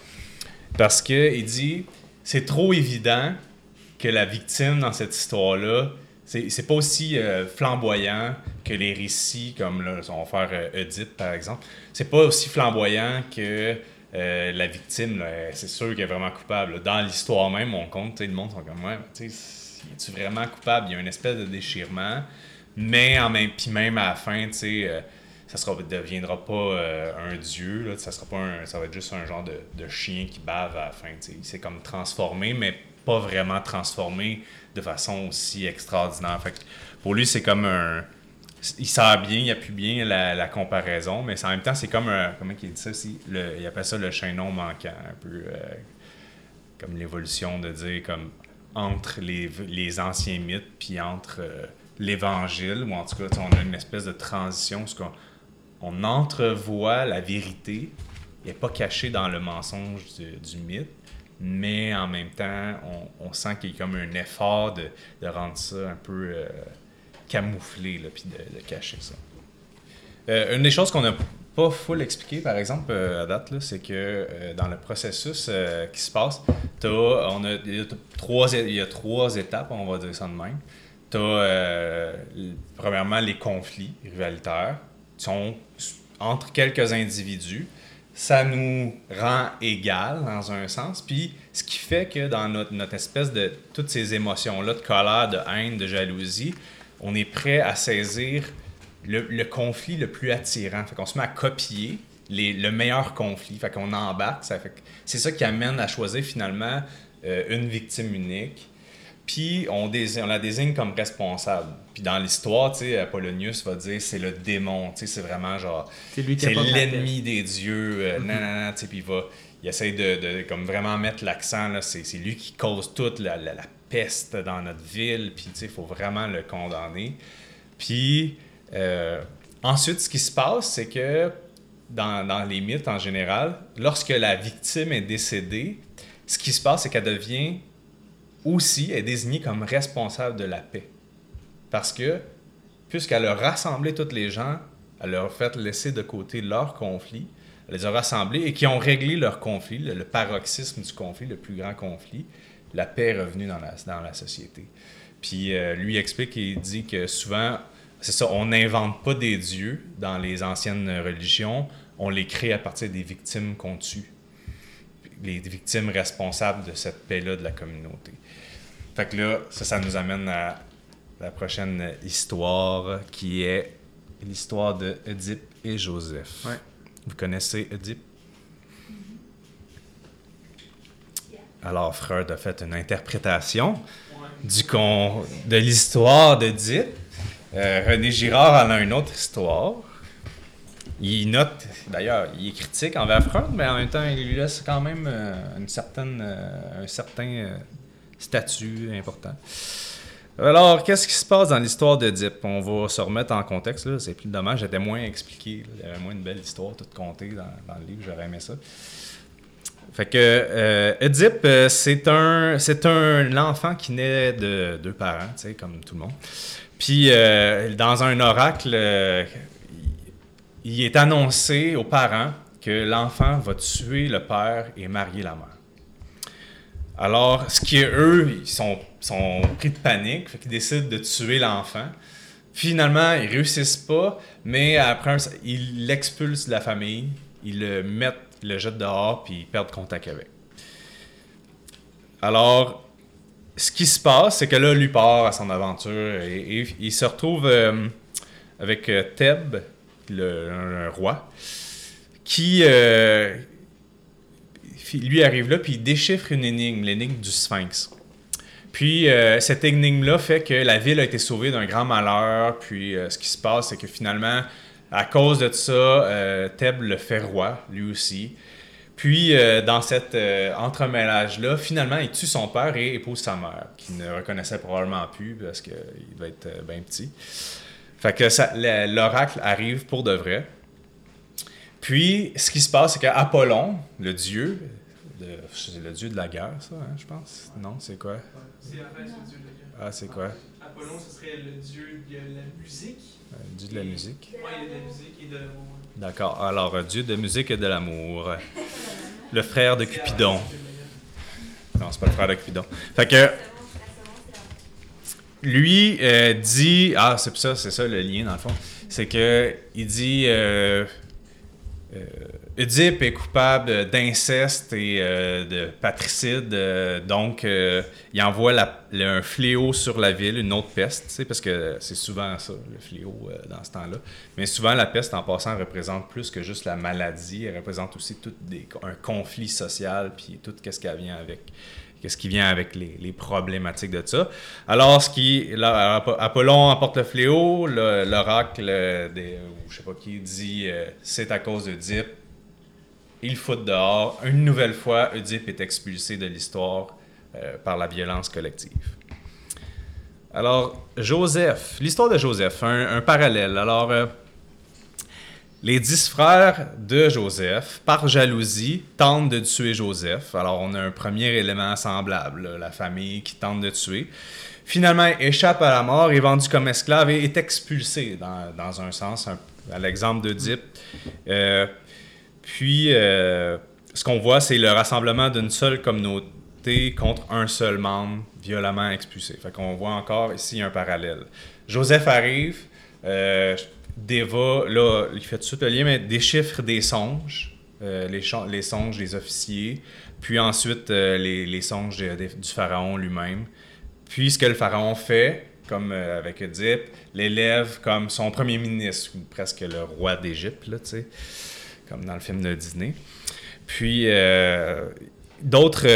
Parce 0.76 1.00
que 1.00 1.34
il 1.34 1.44
dit 1.44 1.86
c'est 2.24 2.44
trop 2.44 2.72
évident 2.72 3.34
que 3.98 4.08
la 4.08 4.24
victime 4.24 4.80
dans 4.80 4.92
cette 4.92 5.14
histoire-là, 5.14 5.90
c'est 6.24 6.66
pas 6.66 6.74
aussi 6.74 7.18
euh, 7.18 7.46
flamboyant 7.46 8.34
que 8.64 8.74
les 8.74 8.94
récits 8.94 9.54
comme 9.56 9.84
là, 9.84 10.00
on 10.08 10.24
va 10.24 10.48
faire 10.48 10.70
Oedipe 10.74 11.16
par 11.16 11.34
exemple. 11.34 11.64
C'est 11.92 12.10
pas 12.10 12.24
aussi 12.24 12.48
flamboyant 12.48 13.22
que 13.34 13.76
la 14.12 14.66
victime, 14.66 15.24
c'est 15.52 15.68
sûr 15.68 15.90
qu'elle 15.90 16.04
est 16.04 16.06
vraiment 16.06 16.30
coupable. 16.30 16.82
Dans 16.82 17.00
l'histoire 17.00 17.50
même, 17.50 17.74
on 17.74 17.86
compte, 17.86 18.20
le 18.20 18.28
monde 18.28 18.52
sont 18.52 18.62
comme, 18.62 18.84
ouais, 18.84 18.98
tu 19.12 19.26
es-tu 19.26 20.12
vraiment 20.12 20.46
coupable? 20.46 20.86
Il 20.88 20.92
y 20.92 20.96
a 20.96 21.00
une 21.00 21.08
espèce 21.08 21.36
de 21.36 21.44
déchirement. 21.44 22.22
Mais 22.76 23.18
en 23.18 23.30
même, 23.30 23.50
puis 23.56 23.70
même 23.70 23.98
à 23.98 24.10
la 24.10 24.14
fin, 24.14 24.46
tu 24.46 24.52
sais, 24.52 24.88
euh, 24.88 25.00
ça 25.46 25.74
ne 25.74 25.82
deviendra 25.82 26.44
pas 26.44 26.52
euh, 26.52 27.32
un 27.32 27.36
dieu, 27.36 27.90
là, 27.90 27.96
ça 27.96 28.10
sera 28.10 28.26
pas 28.26 28.38
un, 28.38 28.66
ça 28.66 28.78
va 28.78 28.86
être 28.86 28.92
juste 28.92 29.12
un 29.12 29.24
genre 29.24 29.44
de, 29.44 29.60
de 29.74 29.88
chien 29.88 30.26
qui 30.30 30.40
bave 30.40 30.76
à 30.76 30.86
la 30.86 30.90
fin. 30.90 31.08
Tu 31.08 31.16
sais. 31.20 31.34
Il 31.38 31.44
s'est 31.44 31.60
comme 31.60 31.80
transformé, 31.82 32.54
mais 32.54 32.74
pas 33.04 33.18
vraiment 33.18 33.60
transformé 33.60 34.42
de 34.74 34.80
façon 34.80 35.28
aussi 35.28 35.66
extraordinaire. 35.66 36.40
Fait 36.42 36.54
pour 37.02 37.14
lui, 37.14 37.26
c'est 37.26 37.42
comme 37.42 37.64
un. 37.64 38.04
Il 38.78 38.86
sert 38.86 39.20
bien, 39.20 39.38
il 39.40 39.50
appuie 39.50 39.74
bien 39.74 40.04
la, 40.06 40.34
la 40.34 40.48
comparaison, 40.48 41.22
mais 41.22 41.42
en 41.44 41.50
même 41.50 41.60
temps, 41.60 41.74
c'est 41.74 41.88
comme 41.88 42.08
un. 42.08 42.32
Comment 42.38 42.54
il 42.62 42.72
dit 42.72 42.80
ça 42.80 42.90
aussi? 42.90 43.20
Le, 43.28 43.56
Il 43.58 43.66
appelle 43.66 43.84
ça 43.84 43.98
le 43.98 44.10
chaînon 44.10 44.50
manquant, 44.50 44.88
un 44.88 45.14
peu 45.20 45.44
euh, 45.46 45.74
comme 46.78 46.96
l'évolution 46.96 47.58
de 47.58 47.70
dire 47.70 48.02
comme 48.02 48.30
entre 48.74 49.20
les, 49.20 49.50
les 49.68 50.00
anciens 50.00 50.38
mythes, 50.38 50.78
puis 50.78 50.98
entre 50.98 51.42
l'évangile, 51.98 52.84
ou 52.84 52.92
en 52.92 53.04
tout 53.04 53.16
cas, 53.16 53.26
on 53.38 53.56
a 53.56 53.62
une 53.62 53.74
espèce 53.74 54.04
de 54.04 54.12
transition, 54.12 54.80
parce 54.80 54.94
qu'on 54.94 55.12
on 55.80 56.04
entrevoit 56.04 57.04
la 57.04 57.20
vérité, 57.20 57.90
elle 58.44 58.48
n'est 58.48 58.58
pas 58.58 58.68
cachée 58.68 59.10
dans 59.10 59.28
le 59.28 59.40
mensonge 59.40 60.02
du, 60.16 60.56
mythe, 60.58 60.88
mais 61.40 61.94
en 61.94 62.06
même 62.06 62.30
temps, 62.30 62.74
on, 63.20 63.32
sent 63.32 63.56
qu'il 63.60 63.70
y 63.70 63.74
a 63.74 63.78
comme 63.78 63.94
un 63.96 64.12
effort 64.12 64.74
de, 64.74 64.90
rendre 65.26 65.56
ça 65.56 65.90
un 65.90 65.96
peu 65.96 66.32
euh, 66.34 66.48
camouflé, 67.28 68.00
puis 68.12 68.24
de, 68.26 68.60
cacher 68.60 68.98
ça. 69.00 69.14
Euh, 70.28 70.56
une 70.56 70.62
des 70.62 70.70
choses 70.70 70.90
qu'on 70.90 71.02
n'a 71.02 71.14
pas 71.54 71.70
full 71.70 72.02
expliqué, 72.02 72.40
par 72.40 72.56
exemple, 72.56 72.90
euh, 72.90 73.22
à 73.22 73.26
date, 73.26 73.52
c'est 73.60 73.78
que 73.78 74.52
dans 74.56 74.68
le 74.68 74.76
processus 74.76 75.50
qui 75.92 76.00
se 76.00 76.10
passe, 76.10 76.42
on 76.84 77.42
il, 77.44 77.80
y 77.80 77.88
trois, 78.16 78.52
il 78.52 78.72
y 78.72 78.80
a 78.80 78.86
trois 78.86 79.36
étapes, 79.36 79.70
on 79.70 79.86
va 79.86 79.98
dire 79.98 80.14
ça 80.14 80.26
de 80.26 80.32
même. 80.32 80.58
Tu 81.14 81.20
euh, 81.20 82.12
premièrement, 82.76 83.20
les 83.20 83.38
conflits 83.38 83.92
rivalitaires 84.02 84.78
sont 85.16 85.54
entre 86.18 86.50
quelques 86.50 86.92
individus. 86.92 87.68
Ça 88.14 88.42
nous 88.42 88.92
rend 89.16 89.50
égal 89.60 90.24
dans 90.24 90.50
un 90.50 90.66
sens. 90.66 91.00
Puis, 91.02 91.32
ce 91.52 91.62
qui 91.62 91.78
fait 91.78 92.08
que 92.08 92.26
dans 92.26 92.48
notre, 92.48 92.72
notre 92.72 92.94
espèce 92.94 93.32
de 93.32 93.52
toutes 93.72 93.90
ces 93.90 94.12
émotions-là, 94.12 94.74
de 94.74 94.80
colère, 94.80 95.28
de 95.28 95.38
haine, 95.48 95.76
de 95.76 95.86
jalousie, 95.86 96.52
on 97.00 97.14
est 97.14 97.24
prêt 97.24 97.60
à 97.60 97.76
saisir 97.76 98.42
le, 99.06 99.44
conflit 99.44 99.96
le 99.96 100.08
plus 100.08 100.32
attirant. 100.32 100.84
Fait 100.84 100.96
qu'on 100.96 101.06
se 101.06 101.16
met 101.16 101.22
à 101.22 101.28
copier 101.28 102.00
les, 102.28 102.52
le 102.54 102.72
meilleur 102.72 103.14
conflit. 103.14 103.56
Fait 103.58 103.70
qu'on 103.70 103.92
embarque. 103.92 104.42
C'est 105.04 105.18
ça 105.18 105.30
qui 105.30 105.44
amène 105.44 105.78
à 105.78 105.86
choisir 105.86 106.24
finalement 106.24 106.82
euh, 107.24 107.44
une 107.50 107.68
victime 107.68 108.12
unique 108.16 108.68
puis 109.26 109.66
on, 109.70 109.90
on, 109.90 110.26
la 110.26 110.38
désigne 110.38 110.74
comme 110.74 110.92
responsable. 110.92 111.68
Puis 111.94 112.02
dans 112.02 112.18
l'histoire, 112.18 112.72
tu 112.72 112.80
sais, 112.80 112.98
Apollonius 112.98 113.64
va 113.64 113.74
dire 113.74 114.00
c'est 114.00 114.18
le 114.18 114.32
démon, 114.32 114.90
tu 114.90 115.00
sais, 115.00 115.06
c'est 115.06 115.20
vraiment 115.22 115.58
genre. 115.58 115.90
C'est 116.14 116.22
l'ennemi 116.22 117.22
des 117.22 117.42
dieux, 117.42 117.98
euh, 118.00 118.18
mm 118.18 118.74
tu 118.74 118.80
sais, 118.80 118.86
puis 118.86 118.98
il 118.98 119.04
va. 119.04 119.24
Il 119.62 119.68
essaie 119.68 119.92
de, 119.92 120.42
comme 120.42 120.66
vraiment 120.66 120.98
mettre 120.98 121.24
l'accent, 121.24 121.68
là, 121.68 121.80
c'est, 121.80 122.18
lui 122.18 122.36
qui 122.36 122.52
cause 122.52 122.92
toute 122.92 123.18
la, 123.18 123.38
peste 123.88 124.36
dans 124.36 124.60
notre 124.60 124.82
ville, 124.84 125.32
puis 125.34 125.46
tu 125.46 125.50
sais, 125.54 125.66
il 125.66 125.70
faut 125.70 125.84
vraiment 125.84 126.26
le 126.26 126.42
condamner. 126.42 127.16
Puis 127.78 128.36
euh, 128.74 129.22
ensuite, 129.62 130.00
ce 130.00 130.10
qui 130.10 130.18
se 130.18 130.30
passe, 130.30 130.70
c'est 130.72 130.88
que 130.88 131.32
dans, 131.88 132.26
dans 132.26 132.44
les 132.44 132.60
mythes 132.60 132.88
en 132.88 132.98
général, 132.98 133.56
lorsque 133.78 134.10
la 134.10 134.36
victime 134.36 134.92
est 134.92 135.00
décédée, 135.00 135.78
ce 136.26 136.36
qui 136.36 136.52
se 136.52 136.60
passe, 136.60 136.82
c'est 136.82 136.90
qu'elle 136.90 137.04
devient 137.04 137.60
aussi 138.44 138.92
est 138.92 139.02
désignée 139.02 139.40
comme 139.40 139.62
responsable 139.62 140.36
de 140.36 140.44
la 140.44 140.60
paix. 140.60 140.88
Parce 141.70 141.92
que, 141.92 142.20
puisqu'elle 142.88 143.26
a 143.26 143.34
rassemblé 143.34 143.94
toutes 143.94 144.12
les 144.12 144.30
gens, 144.30 144.58
elle 145.00 145.10
leur 145.10 145.26
a 145.26 145.30
fait 145.30 145.56
laisser 145.56 145.92
de 145.92 146.02
côté 146.02 146.40
leurs 146.40 146.74
conflits, 146.74 147.26
elle 147.68 147.74
les 147.74 147.86
a 147.86 147.90
rassemblés 147.90 148.42
et 148.42 148.52
qui 148.52 148.66
ont 148.66 148.78
réglé 148.78 149.16
leur 149.16 149.40
conflit, 149.40 149.78
le, 149.78 150.04
paroxysme 150.04 150.82
du 150.82 150.92
conflit, 150.92 151.26
le 151.26 151.36
plus 151.36 151.56
grand 151.56 151.74
conflit, 151.74 152.26
la 152.74 152.86
paix 152.86 153.08
est 153.08 153.20
revenue 153.20 153.46
dans 153.46 153.58
la, 153.58 153.74
dans 153.86 154.00
la 154.00 154.12
société. 154.12 154.66
Puis 155.20 155.54
euh, 155.54 155.74
lui 155.74 155.96
explique 155.96 156.36
et 156.36 156.54
dit 156.56 156.84
que 156.84 157.06
souvent, 157.06 157.58
c'est 158.00 158.12
ça, 158.12 158.30
on 158.30 158.46
n'invente 158.46 159.02
pas 159.02 159.14
des 159.14 159.38
dieux 159.38 159.82
dans 159.98 160.18
les 160.18 160.42
anciennes 160.42 160.90
religions, 161.00 161.66
on 161.98 162.10
les 162.10 162.26
crée 162.26 162.52
à 162.52 162.58
partir 162.58 162.90
des 162.90 163.02
victimes 163.02 163.56
qu'on 163.56 163.78
tue, 163.78 164.12
les 165.22 165.38
victimes 165.38 165.88
responsables 165.88 166.64
de 166.70 166.74
cette 166.74 167.06
paix-là 167.06 167.36
de 167.36 167.42
la 167.42 167.52
communauté. 167.52 168.12
Fait 168.94 169.06
que 169.06 169.16
là, 169.16 169.38
ça, 169.50 169.64
ça 169.64 169.80
nous 169.80 169.96
amène 169.96 170.28
à 170.28 170.60
la 171.20 171.30
prochaine 171.30 171.94
histoire 172.04 173.00
qui 173.10 173.42
est 173.42 173.76
l'histoire 174.22 174.76
de 174.76 174.96
Oedipe 175.06 175.42
et 175.64 175.76
Joseph. 175.76 176.46
Vous 177.06 177.16
connaissez 177.16 177.68
Oedipe? 177.72 178.02
Alors, 181.62 181.96
Freud 181.96 182.30
a 182.30 182.36
fait 182.36 182.62
une 182.62 182.74
interprétation 182.74 183.80
du 184.42 184.64
con, 184.64 185.24
de 185.46 185.56
l'histoire 185.56 186.38
d'Oedipe. 186.38 186.86
Euh, 187.54 187.84
René 187.88 188.10
Girard 188.10 188.66
en 188.66 188.70
a 188.70 188.80
une 188.80 188.92
autre 188.92 189.12
histoire. 189.14 189.74
Il 191.00 191.30
note, 191.30 191.66
d'ailleurs, 191.88 192.28
il 192.38 192.48
est 192.48 192.52
critique 192.52 192.96
envers 192.96 193.24
Freud, 193.24 193.46
mais 193.54 193.66
en 193.66 193.76
même 193.76 193.88
temps, 193.88 194.04
il 194.04 194.28
lui 194.28 194.36
laisse 194.36 194.62
quand 194.64 194.80
même 194.80 195.06
euh, 195.06 195.58
une 195.58 195.68
certaine, 195.68 196.20
euh, 196.22 196.84
un 196.84 196.86
certain 196.86 197.58
statut 198.24 198.90
important. 198.92 199.34
Alors, 200.38 200.82
qu'est-ce 200.82 201.06
qui 201.06 201.14
se 201.14 201.24
passe 201.24 201.50
dans 201.50 201.58
l'histoire 201.58 201.96
d'Oedipe? 201.96 202.44
On 202.44 202.60
va 202.60 202.88
se 202.88 203.00
remettre 203.00 203.32
en 203.32 203.42
contexte. 203.44 203.98
C'est 203.98 204.14
plus 204.14 204.28
dommage, 204.28 204.60
j'étais 204.60 204.80
moins 204.80 205.02
expliqué. 205.02 205.64
Il 205.78 205.86
y 205.86 205.88
avait 205.88 206.00
moins 206.00 206.12
une 206.12 206.22
belle 206.22 206.40
histoire 206.40 206.74
toute 206.74 206.92
contée 206.92 207.28
dans, 207.28 207.44
le 207.78 207.86
livre, 207.86 208.02
j'aurais 208.04 208.24
aimé 208.24 208.40
ça. 208.40 208.54
Fait 209.92 210.06
que 210.06 210.18
euh, 210.18 210.94
euh 211.02 211.68
c'est 211.68 212.08
un, 212.08 212.58
c'est 212.58 212.84
un 212.84 213.36
enfant 213.36 213.76
qui 213.76 213.92
naît 213.92 214.32
de 214.32 214.80
deux 214.82 214.92
parents, 214.92 215.28
tu 215.36 215.42
sais, 215.42 215.54
comme 215.54 215.78
tout 215.84 215.94
le 215.94 216.00
monde. 216.00 216.12
Puis, 216.78 217.10
euh, 217.12 217.72
dans 217.76 218.02
un 218.02 218.18
oracle, 218.18 218.76
il 220.64 220.82
est 220.82 220.96
annoncé 220.96 221.76
aux 221.76 221.84
parents 221.84 222.32
que 222.60 222.84
l'enfant 222.84 223.38
va 223.38 223.54
tuer 223.54 224.08
le 224.08 224.20
père 224.20 224.72
et 224.76 224.88
marier 224.88 225.22
la 225.22 225.36
mère. 225.36 225.53
Alors, 226.96 227.50
ce 227.50 227.60
qui 227.60 227.78
est 227.78 227.90
eux, 227.90 228.38
ils 228.40 228.46
sont, 228.46 228.78
pris 229.58 229.70
de 229.70 229.78
panique, 229.78 230.28
fait 230.28 230.38
qu'ils 230.38 230.50
décident 230.50 230.88
de 230.88 230.98
tuer 230.98 231.38
l'enfant. 231.38 231.88
Finalement, 232.52 233.14
ils 233.14 233.28
réussissent 233.28 233.76
pas, 233.76 234.20
mais 234.44 234.76
après, 234.76 235.16
ils 235.42 235.86
l'expulsent 235.86 236.46
de 236.46 236.52
la 236.52 236.60
famille. 236.60 237.08
ils 237.42 237.58
le 237.58 237.82
mettent, 237.82 238.14
le 238.42 238.58
jettent 238.58 238.78
dehors, 238.78 239.24
puis 239.24 239.40
ils 239.40 239.46
perdent 239.46 239.72
contact 239.72 240.06
avec. 240.06 240.28
Alors, 242.22 242.88
ce 243.56 243.70
qui 243.70 243.86
se 243.86 244.00
passe, 244.00 244.38
c'est 244.38 244.46
que 244.46 244.56
là, 244.56 244.72
lui 244.72 244.88
part 244.88 245.26
à 245.26 245.32
son 245.32 245.50
aventure 245.50 246.22
et, 246.22 246.66
il 246.80 246.92
se 246.92 247.04
retrouve 247.04 247.46
euh, 247.46 247.86
avec 248.58 248.88
euh, 248.88 249.04
Theb, 249.16 249.56
le, 250.08 250.88
roi, 250.90 251.28
qui 252.24 252.62
euh, 252.64 253.36
lui 254.98 255.22
arrive 255.22 255.50
là, 255.50 255.58
puis 255.58 255.74
il 255.74 255.82
déchiffre 255.82 256.32
une 256.32 256.44
énigme, 256.44 256.82
l'énigme 256.82 257.16
du 257.16 257.30
Sphinx. 257.30 257.90
Puis 258.72 259.06
cette 259.38 259.62
énigme-là 259.62 260.18
fait 260.18 260.42
que 260.42 260.54
la 260.54 260.78
ville 260.78 260.98
a 260.98 261.04
été 261.04 261.18
sauvée 261.18 261.52
d'un 261.52 261.64
grand 261.64 261.84
malheur. 261.84 262.58
Puis 262.58 262.96
ce 263.08 263.16
qui 263.16 263.28
se 263.28 263.38
passe, 263.38 263.68
c'est 263.68 263.76
que 263.76 263.86
finalement, 263.86 264.42
à 264.90 265.04
cause 265.04 265.38
de 265.38 265.52
ça, 265.52 266.50
Theb 266.56 266.82
le 266.82 266.96
fait 266.96 267.20
roi, 267.20 267.64
lui 267.70 267.88
aussi. 267.88 268.34
Puis, 268.96 269.36
euh, 269.36 269.60
dans 269.60 269.82
cet 269.82 270.14
euh, 270.14 270.54
entremêlage-là, 270.54 271.56
finalement, 271.56 271.98
il 271.98 272.10
tue 272.10 272.26
son 272.26 272.46
père 272.48 272.76
et 272.76 272.94
épouse 272.94 273.20
sa 273.20 273.34
mère, 273.34 273.66
qui 273.76 273.92
ne 273.92 274.08
reconnaissait 274.10 274.58
probablement 274.58 275.06
plus 275.08 275.34
parce 275.34 275.60
qu'il 275.60 275.74
devait 276.16 276.28
être 276.28 276.46
euh, 276.46 276.62
bien 276.62 276.80
petit. 276.80 277.10
Fait 277.98 278.12
que 278.12 278.94
l'oracle 278.94 279.40
arrive 279.42 279.86
pour 279.86 280.04
de 280.04 280.12
vrai. 280.12 280.46
Puis, 281.80 282.32
ce 282.36 282.50
qui 282.50 282.60
se 282.60 282.70
passe, 282.70 282.94
c'est 282.94 283.00
qu'Apollon, 283.00 283.76
le 283.98 284.14
dieu, 284.14 284.60
c'est 285.52 285.82
le 285.82 285.92
dieu 285.92 286.08
de 286.08 286.16
la 286.16 286.28
guerre, 286.28 286.54
ça, 286.60 286.74
hein, 286.74 286.94
je 286.96 287.06
pense. 287.06 287.52
Non, 287.56 287.76
c'est 287.78 287.98
quoi? 287.98 288.16
C'est 288.60 288.76
le 288.76 288.82
dieu 288.82 288.82
de 288.82 289.46
la 289.46 289.52
guerre. 289.52 289.80
Ah, 289.80 289.92
c'est 289.92 290.08
quoi? 290.08 290.30
Apollon, 290.60 290.98
ce 290.98 291.16
serait 291.16 291.36
le 291.36 291.52
dieu 291.60 292.04
de 292.08 292.36
la 292.36 292.42
musique. 292.60 293.18
Le 293.32 293.56
dieu 293.56 293.68
de 293.68 293.74
la 293.74 293.84
musique. 293.84 294.32
Oui, 294.34 294.50
il 294.62 294.68
de 294.68 294.74
la 294.74 294.80
musique 294.80 295.22
et 295.22 295.26
de 295.26 295.34
l'amour. 295.36 295.66
D'accord. 295.96 296.42
Alors, 296.42 296.84
dieu 296.84 297.02
de 297.02 297.16
musique 297.16 297.50
et 297.50 297.56
de 297.56 297.66
l'amour 297.66 298.34
le 299.34 299.42
frère 299.42 299.76
de 299.76 299.84
Cupidon. 299.84 300.38
Non, 301.78 301.90
c'est 301.90 302.00
pas 302.00 302.06
le 302.06 302.12
frère 302.12 302.28
de 302.28 302.34
Cupidon. 302.34 302.64
Fait 302.94 303.06
que 303.06 303.30
lui 305.42 305.98
euh, 306.00 306.32
dit 306.34 306.94
ah 306.96 307.16
c'est 307.18 307.36
ça 307.36 307.54
c'est 307.54 307.70
ça 307.70 307.86
le 307.86 308.00
lien 308.00 308.24
dans 308.24 308.32
le 308.32 308.38
fond 308.38 308.54
c'est 308.88 309.04
que 309.04 309.54
il 309.74 309.86
dit 309.86 310.24
euh, 310.26 310.86
euh, 311.94 312.06
Oedipe 312.56 313.02
est 313.02 313.12
coupable 313.12 313.90
d'inceste 313.90 314.72
et 314.72 314.98
euh, 315.00 315.44
de 315.44 315.70
patricide, 315.80 316.54
euh, 316.54 317.00
donc 317.00 317.44
il 317.44 318.22
envoie 318.22 318.52
un 318.92 319.22
fléau 319.22 319.72
sur 319.72 319.98
la 319.98 320.12
ville, 320.12 320.38
une 320.38 320.52
autre 320.52 320.68
peste, 320.68 321.24
parce 321.26 321.40
que 321.40 321.76
c'est 321.80 321.96
souvent 321.96 322.38
ça, 322.38 322.52
le 322.72 322.78
fléau 322.78 323.28
dans 323.48 323.62
ce 323.64 323.72
temps-là. 323.72 323.98
Mais 324.36 324.46
souvent, 324.46 324.74
la 324.74 324.86
peste, 324.86 325.14
en 325.14 325.22
passant, 325.22 325.58
représente 325.58 326.08
plus 326.08 326.30
que 326.30 326.42
juste 326.42 326.64
la 326.64 326.76
maladie, 326.76 327.46
elle 327.46 327.56
représente 327.56 327.96
aussi 327.96 328.16
tout 328.16 328.32
un 328.82 328.94
conflit 328.94 329.48
social, 329.48 330.12
puis 330.16 330.38
tout 330.42 330.54
ce 330.64 330.96
vient 330.96 331.16
avec 331.16 331.40
qu'est-ce 332.04 332.18
qui 332.18 332.28
vient 332.28 332.50
avec 332.50 332.74
les, 332.74 333.12
problématiques 333.12 333.90
de 333.90 334.02
ça. 334.04 334.28
Alors, 334.68 335.02
ce 335.02 335.08
qui, 335.08 335.48
Apollon 336.18 336.68
emporte 336.68 336.98
le 336.98 337.04
fléau, 337.04 337.66
l'oracle, 337.66 338.60
ou 338.60 339.70
je 339.70 339.76
sais 339.78 339.82
pas 339.82 339.94
qui, 339.94 340.20
dit 340.20 340.64
euh, 340.66 340.84
c'est 341.02 341.30
à 341.30 341.38
cause 341.38 341.64
d'Oedipe. 341.64 342.08
Il 343.26 343.36
fout 343.36 343.64
dehors. 343.64 344.20
Une 344.22 344.44
nouvelle 344.44 344.74
fois, 344.74 345.10
Oedipe 345.14 345.48
est 345.48 345.60
expulsé 345.60 346.18
de 346.18 346.26
l'histoire 346.26 346.88
euh, 347.34 347.56
par 347.56 347.78
la 347.78 347.86
violence 347.86 348.28
collective. 348.28 348.70
Alors, 350.34 350.86
Joseph, 350.98 351.78
l'histoire 351.80 352.10
de 352.10 352.18
Joseph, 352.18 352.62
un, 352.62 353.00
parallèle. 353.00 353.56
Alors, 353.56 353.90
euh, 353.92 354.04
les 355.62 355.80
dix 355.80 356.06
frères 356.06 356.68
de 356.76 357.08
Joseph, 357.08 357.80
par 357.86 358.06
jalousie, 358.08 358.82
tentent 358.98 359.30
de 359.30 359.40
tuer 359.40 359.72
Joseph. 359.72 360.34
Alors, 360.34 360.60
on 360.60 360.74
a 360.74 360.80
un 360.80 360.90
premier 360.90 361.28
élément 361.38 361.76
semblable, 361.76 362.58
la 362.58 362.70
famille 362.72 363.22
qui 363.22 363.36
tente 363.36 363.62
de 363.62 363.70
tuer. 363.70 364.10
Finalement, 364.66 365.08
échappe 365.18 365.62
à 365.62 365.70
la 365.70 365.82
mort, 365.82 366.12
est 366.12 366.20
vendu 366.20 366.46
comme 366.50 366.68
esclave 366.68 367.08
et 367.08 367.24
est 367.24 367.38
expulsé, 367.38 368.18
dans, 368.20 368.80
un 368.82 368.92
sens, 368.92 369.30
à 369.72 369.78
l'exemple 369.78 370.26
d'Oedipe. 370.26 370.60
Euh, 371.26 371.66
puis, 372.44 372.92
euh, 372.92 373.58
ce 373.94 374.04
qu'on 374.04 374.18
voit, 374.18 374.40
c'est 374.40 374.58
le 374.58 374.70
rassemblement 374.70 375.30
d'une 375.30 375.50
seule 375.50 375.80
communauté 375.80 376.94
contre 376.96 377.30
un 377.30 377.46
seul 377.46 377.78
membre 377.78 378.24
violemment 378.42 378.90
expulsé. 378.90 379.38
Fait 379.40 379.52
qu'on 379.52 379.74
voit 379.74 379.92
encore 379.92 380.32
ici 380.32 380.60
un 380.60 380.70
parallèle. 380.70 381.24
Joseph 381.68 382.06
arrive, 382.08 382.56
euh, 383.04 383.56
là, 384.08 385.06
il 385.14 385.24
fait 385.24 385.38
tout 385.38 385.58
le 385.60 385.68
lien, 385.68 385.84
mais 385.84 385.98
déchiffre 385.98 386.62
des 386.62 386.80
songes, 386.80 387.56
euh, 387.82 388.08
les, 388.08 388.62
songes 388.62 388.98
des 388.98 389.14
officiers, 389.14 389.80
puis 390.20 390.38
ensuite 390.38 390.90
euh, 390.90 391.16
les, 391.18 391.60
songes 391.62 391.98
du 391.98 392.48
pharaon 392.48 392.96
lui-même. 392.96 393.46
Puis 394.08 394.30
ce 394.30 394.38
que 394.38 394.46
le 394.46 394.54
pharaon 394.54 394.94
fait, 394.94 395.46
comme 395.68 395.92
avec 395.92 396.42
Oedipe, 396.42 396.82
l'élève 397.14 397.80
comme 397.80 398.10
son 398.10 398.30
premier 398.30 398.58
ministre, 398.58 399.12
ou 399.14 399.20
presque 399.30 399.60
le 399.60 399.82
roi 399.82 400.16
d'Égypte, 400.16 400.66
là, 400.66 400.78
tu 400.78 400.86
sais, 400.86 401.06
comme 401.88 402.04
dans 402.04 402.14
le 402.14 402.20
film 402.20 402.42
de 402.42 402.54
Disney. 402.54 402.94
Puis 403.66 404.06
d'autres 405.40 405.86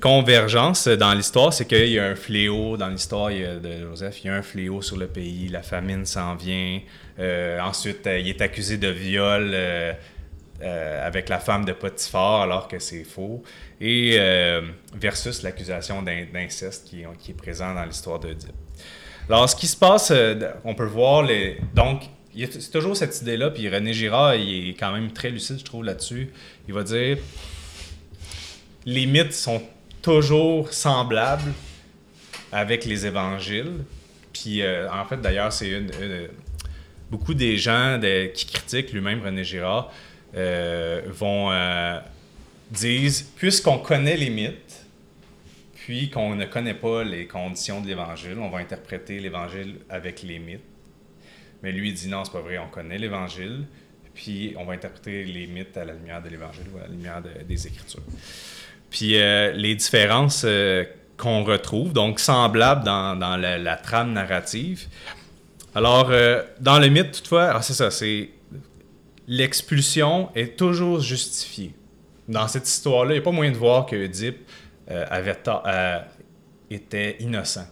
convergences 0.00 0.88
dans 0.88 1.14
l'histoire, 1.14 1.52
c'est 1.52 1.66
qu'il 1.66 1.90
y 1.90 1.98
a 1.98 2.06
un 2.06 2.16
fléau 2.16 2.76
dans 2.76 2.88
l'histoire 2.88 3.30
de 3.30 3.80
Joseph, 3.80 4.24
il 4.24 4.26
y 4.26 4.30
a 4.30 4.34
un 4.34 4.42
fléau 4.42 4.82
sur 4.82 4.96
le 4.96 5.06
pays, 5.06 5.48
la 5.48 5.62
famine 5.62 6.04
s'en 6.04 6.34
vient, 6.34 6.80
euh, 7.18 7.60
ensuite, 7.60 8.06
euh, 8.06 8.18
il 8.18 8.28
est 8.28 8.40
accusé 8.40 8.76
de 8.76 8.88
viol 8.88 9.50
euh, 9.54 9.92
avec 11.06 11.28
la 11.28 11.38
femme 11.38 11.64
de 11.64 11.72
Potiphar, 11.72 12.42
alors 12.42 12.68
que 12.68 12.78
c'est 12.78 13.04
faux. 13.04 13.42
Et 13.80 14.18
versus 14.94 15.42
l'accusation 15.42 16.00
d'inceste 16.02 16.88
qui, 16.88 17.02
est 17.02 17.36
présent 17.36 17.74
dans 17.74 17.84
l'histoire 17.84 18.18
d'Oedipe. 18.18 18.54
Alors, 19.28 19.48
ce 19.48 19.56
qui 19.56 19.66
se 19.66 19.76
passe, 19.76 20.12
on 20.64 20.74
peut 20.74 20.86
voir 20.86 21.22
les. 21.22 21.58
Donc, 21.74 22.02
c'est 22.36 22.70
toujours 22.70 22.96
cette 22.96 23.20
idée-là, 23.20 23.50
puis 23.50 23.68
René 23.68 23.92
Girard, 23.92 24.34
il 24.34 24.70
est 24.70 24.74
quand 24.74 24.92
même 24.92 25.12
très 25.12 25.30
lucide, 25.30 25.58
je 25.58 25.64
trouve, 25.64 25.84
là-dessus. 25.84 26.30
Il 26.68 26.74
va 26.74 26.82
dire 26.82 27.18
les 28.86 29.06
mythes 29.06 29.32
sont 29.32 29.62
toujours 30.02 30.72
semblables 30.72 31.52
avec 32.52 32.84
les 32.84 33.06
évangiles. 33.06 33.84
Puis, 34.32 34.62
en 34.66 35.04
fait, 35.06 35.20
d'ailleurs, 35.20 35.52
c'est 35.52 35.80
beaucoup 37.10 37.34
des 37.34 37.56
gens 37.56 38.00
qui 38.34 38.46
critiquent 38.46 38.92
lui-même 38.92 39.22
René 39.22 39.44
Girard 39.44 39.92
euh, 40.36 41.02
vont 41.06 41.52
euh, 41.52 42.00
disent 42.70 43.22
puisqu'on 43.36 43.78
connaît 43.78 44.16
les 44.16 44.30
mythes, 44.30 44.84
puis 45.76 46.10
qu'on 46.10 46.34
ne 46.34 46.44
connaît 46.44 46.74
pas 46.74 47.04
les 47.04 47.26
conditions 47.26 47.80
de 47.80 47.86
l'Évangile, 47.86 48.38
on 48.38 48.48
va 48.48 48.58
interpréter 48.58 49.20
l'Évangile 49.20 49.76
avec 49.88 50.22
les 50.22 50.40
mythes. 50.40 50.73
Mais 51.64 51.72
lui 51.72 51.92
dit 51.92 52.06
non, 52.06 52.24
c'est 52.24 52.32
pas 52.32 52.40
vrai, 52.40 52.58
on 52.58 52.68
connaît 52.68 52.98
l'Évangile, 52.98 53.64
puis 54.14 54.54
on 54.56 54.64
va 54.64 54.74
interpréter 54.74 55.24
les 55.24 55.48
mythes 55.48 55.76
à 55.76 55.84
la 55.84 55.94
lumière 55.94 56.22
de 56.22 56.28
l'Évangile 56.28 56.66
ou 56.72 56.78
à 56.78 56.82
la 56.82 56.88
lumière 56.88 57.20
des 57.48 57.66
Écritures. 57.66 58.02
Puis 58.90 59.16
euh, 59.16 59.50
les 59.50 59.74
différences 59.74 60.46
qu'on 61.16 61.42
retrouve, 61.42 61.92
donc 61.92 62.20
semblables 62.20 62.84
dans, 62.84 63.18
la, 63.18 63.58
la, 63.58 63.76
trame 63.76 64.12
narrative, 64.12 64.86
alors, 65.74 66.10
euh, 66.10 66.42
dans 66.60 66.78
le 66.78 66.88
mythe, 66.88 67.10
toutefois, 67.12 67.50
ah, 67.52 67.62
c'est 67.62 67.74
ça, 67.74 67.90
c'est 67.90 68.30
l'expulsion 69.26 70.30
est 70.34 70.56
toujours 70.56 71.00
justifiée. 71.00 71.74
Dans 72.28 72.46
cette 72.46 72.68
histoire-là, 72.68 73.12
il 73.12 73.14
n'y 73.14 73.22
a 73.22 73.24
pas 73.24 73.32
moyen 73.32 73.50
de 73.50 73.56
voir 73.56 73.84
que 73.84 73.96
Oedipe 73.96 74.38
euh, 74.90 75.04
avait 75.10 75.36
euh, 75.48 75.98
était 76.70 77.16
innocent. 77.20 77.66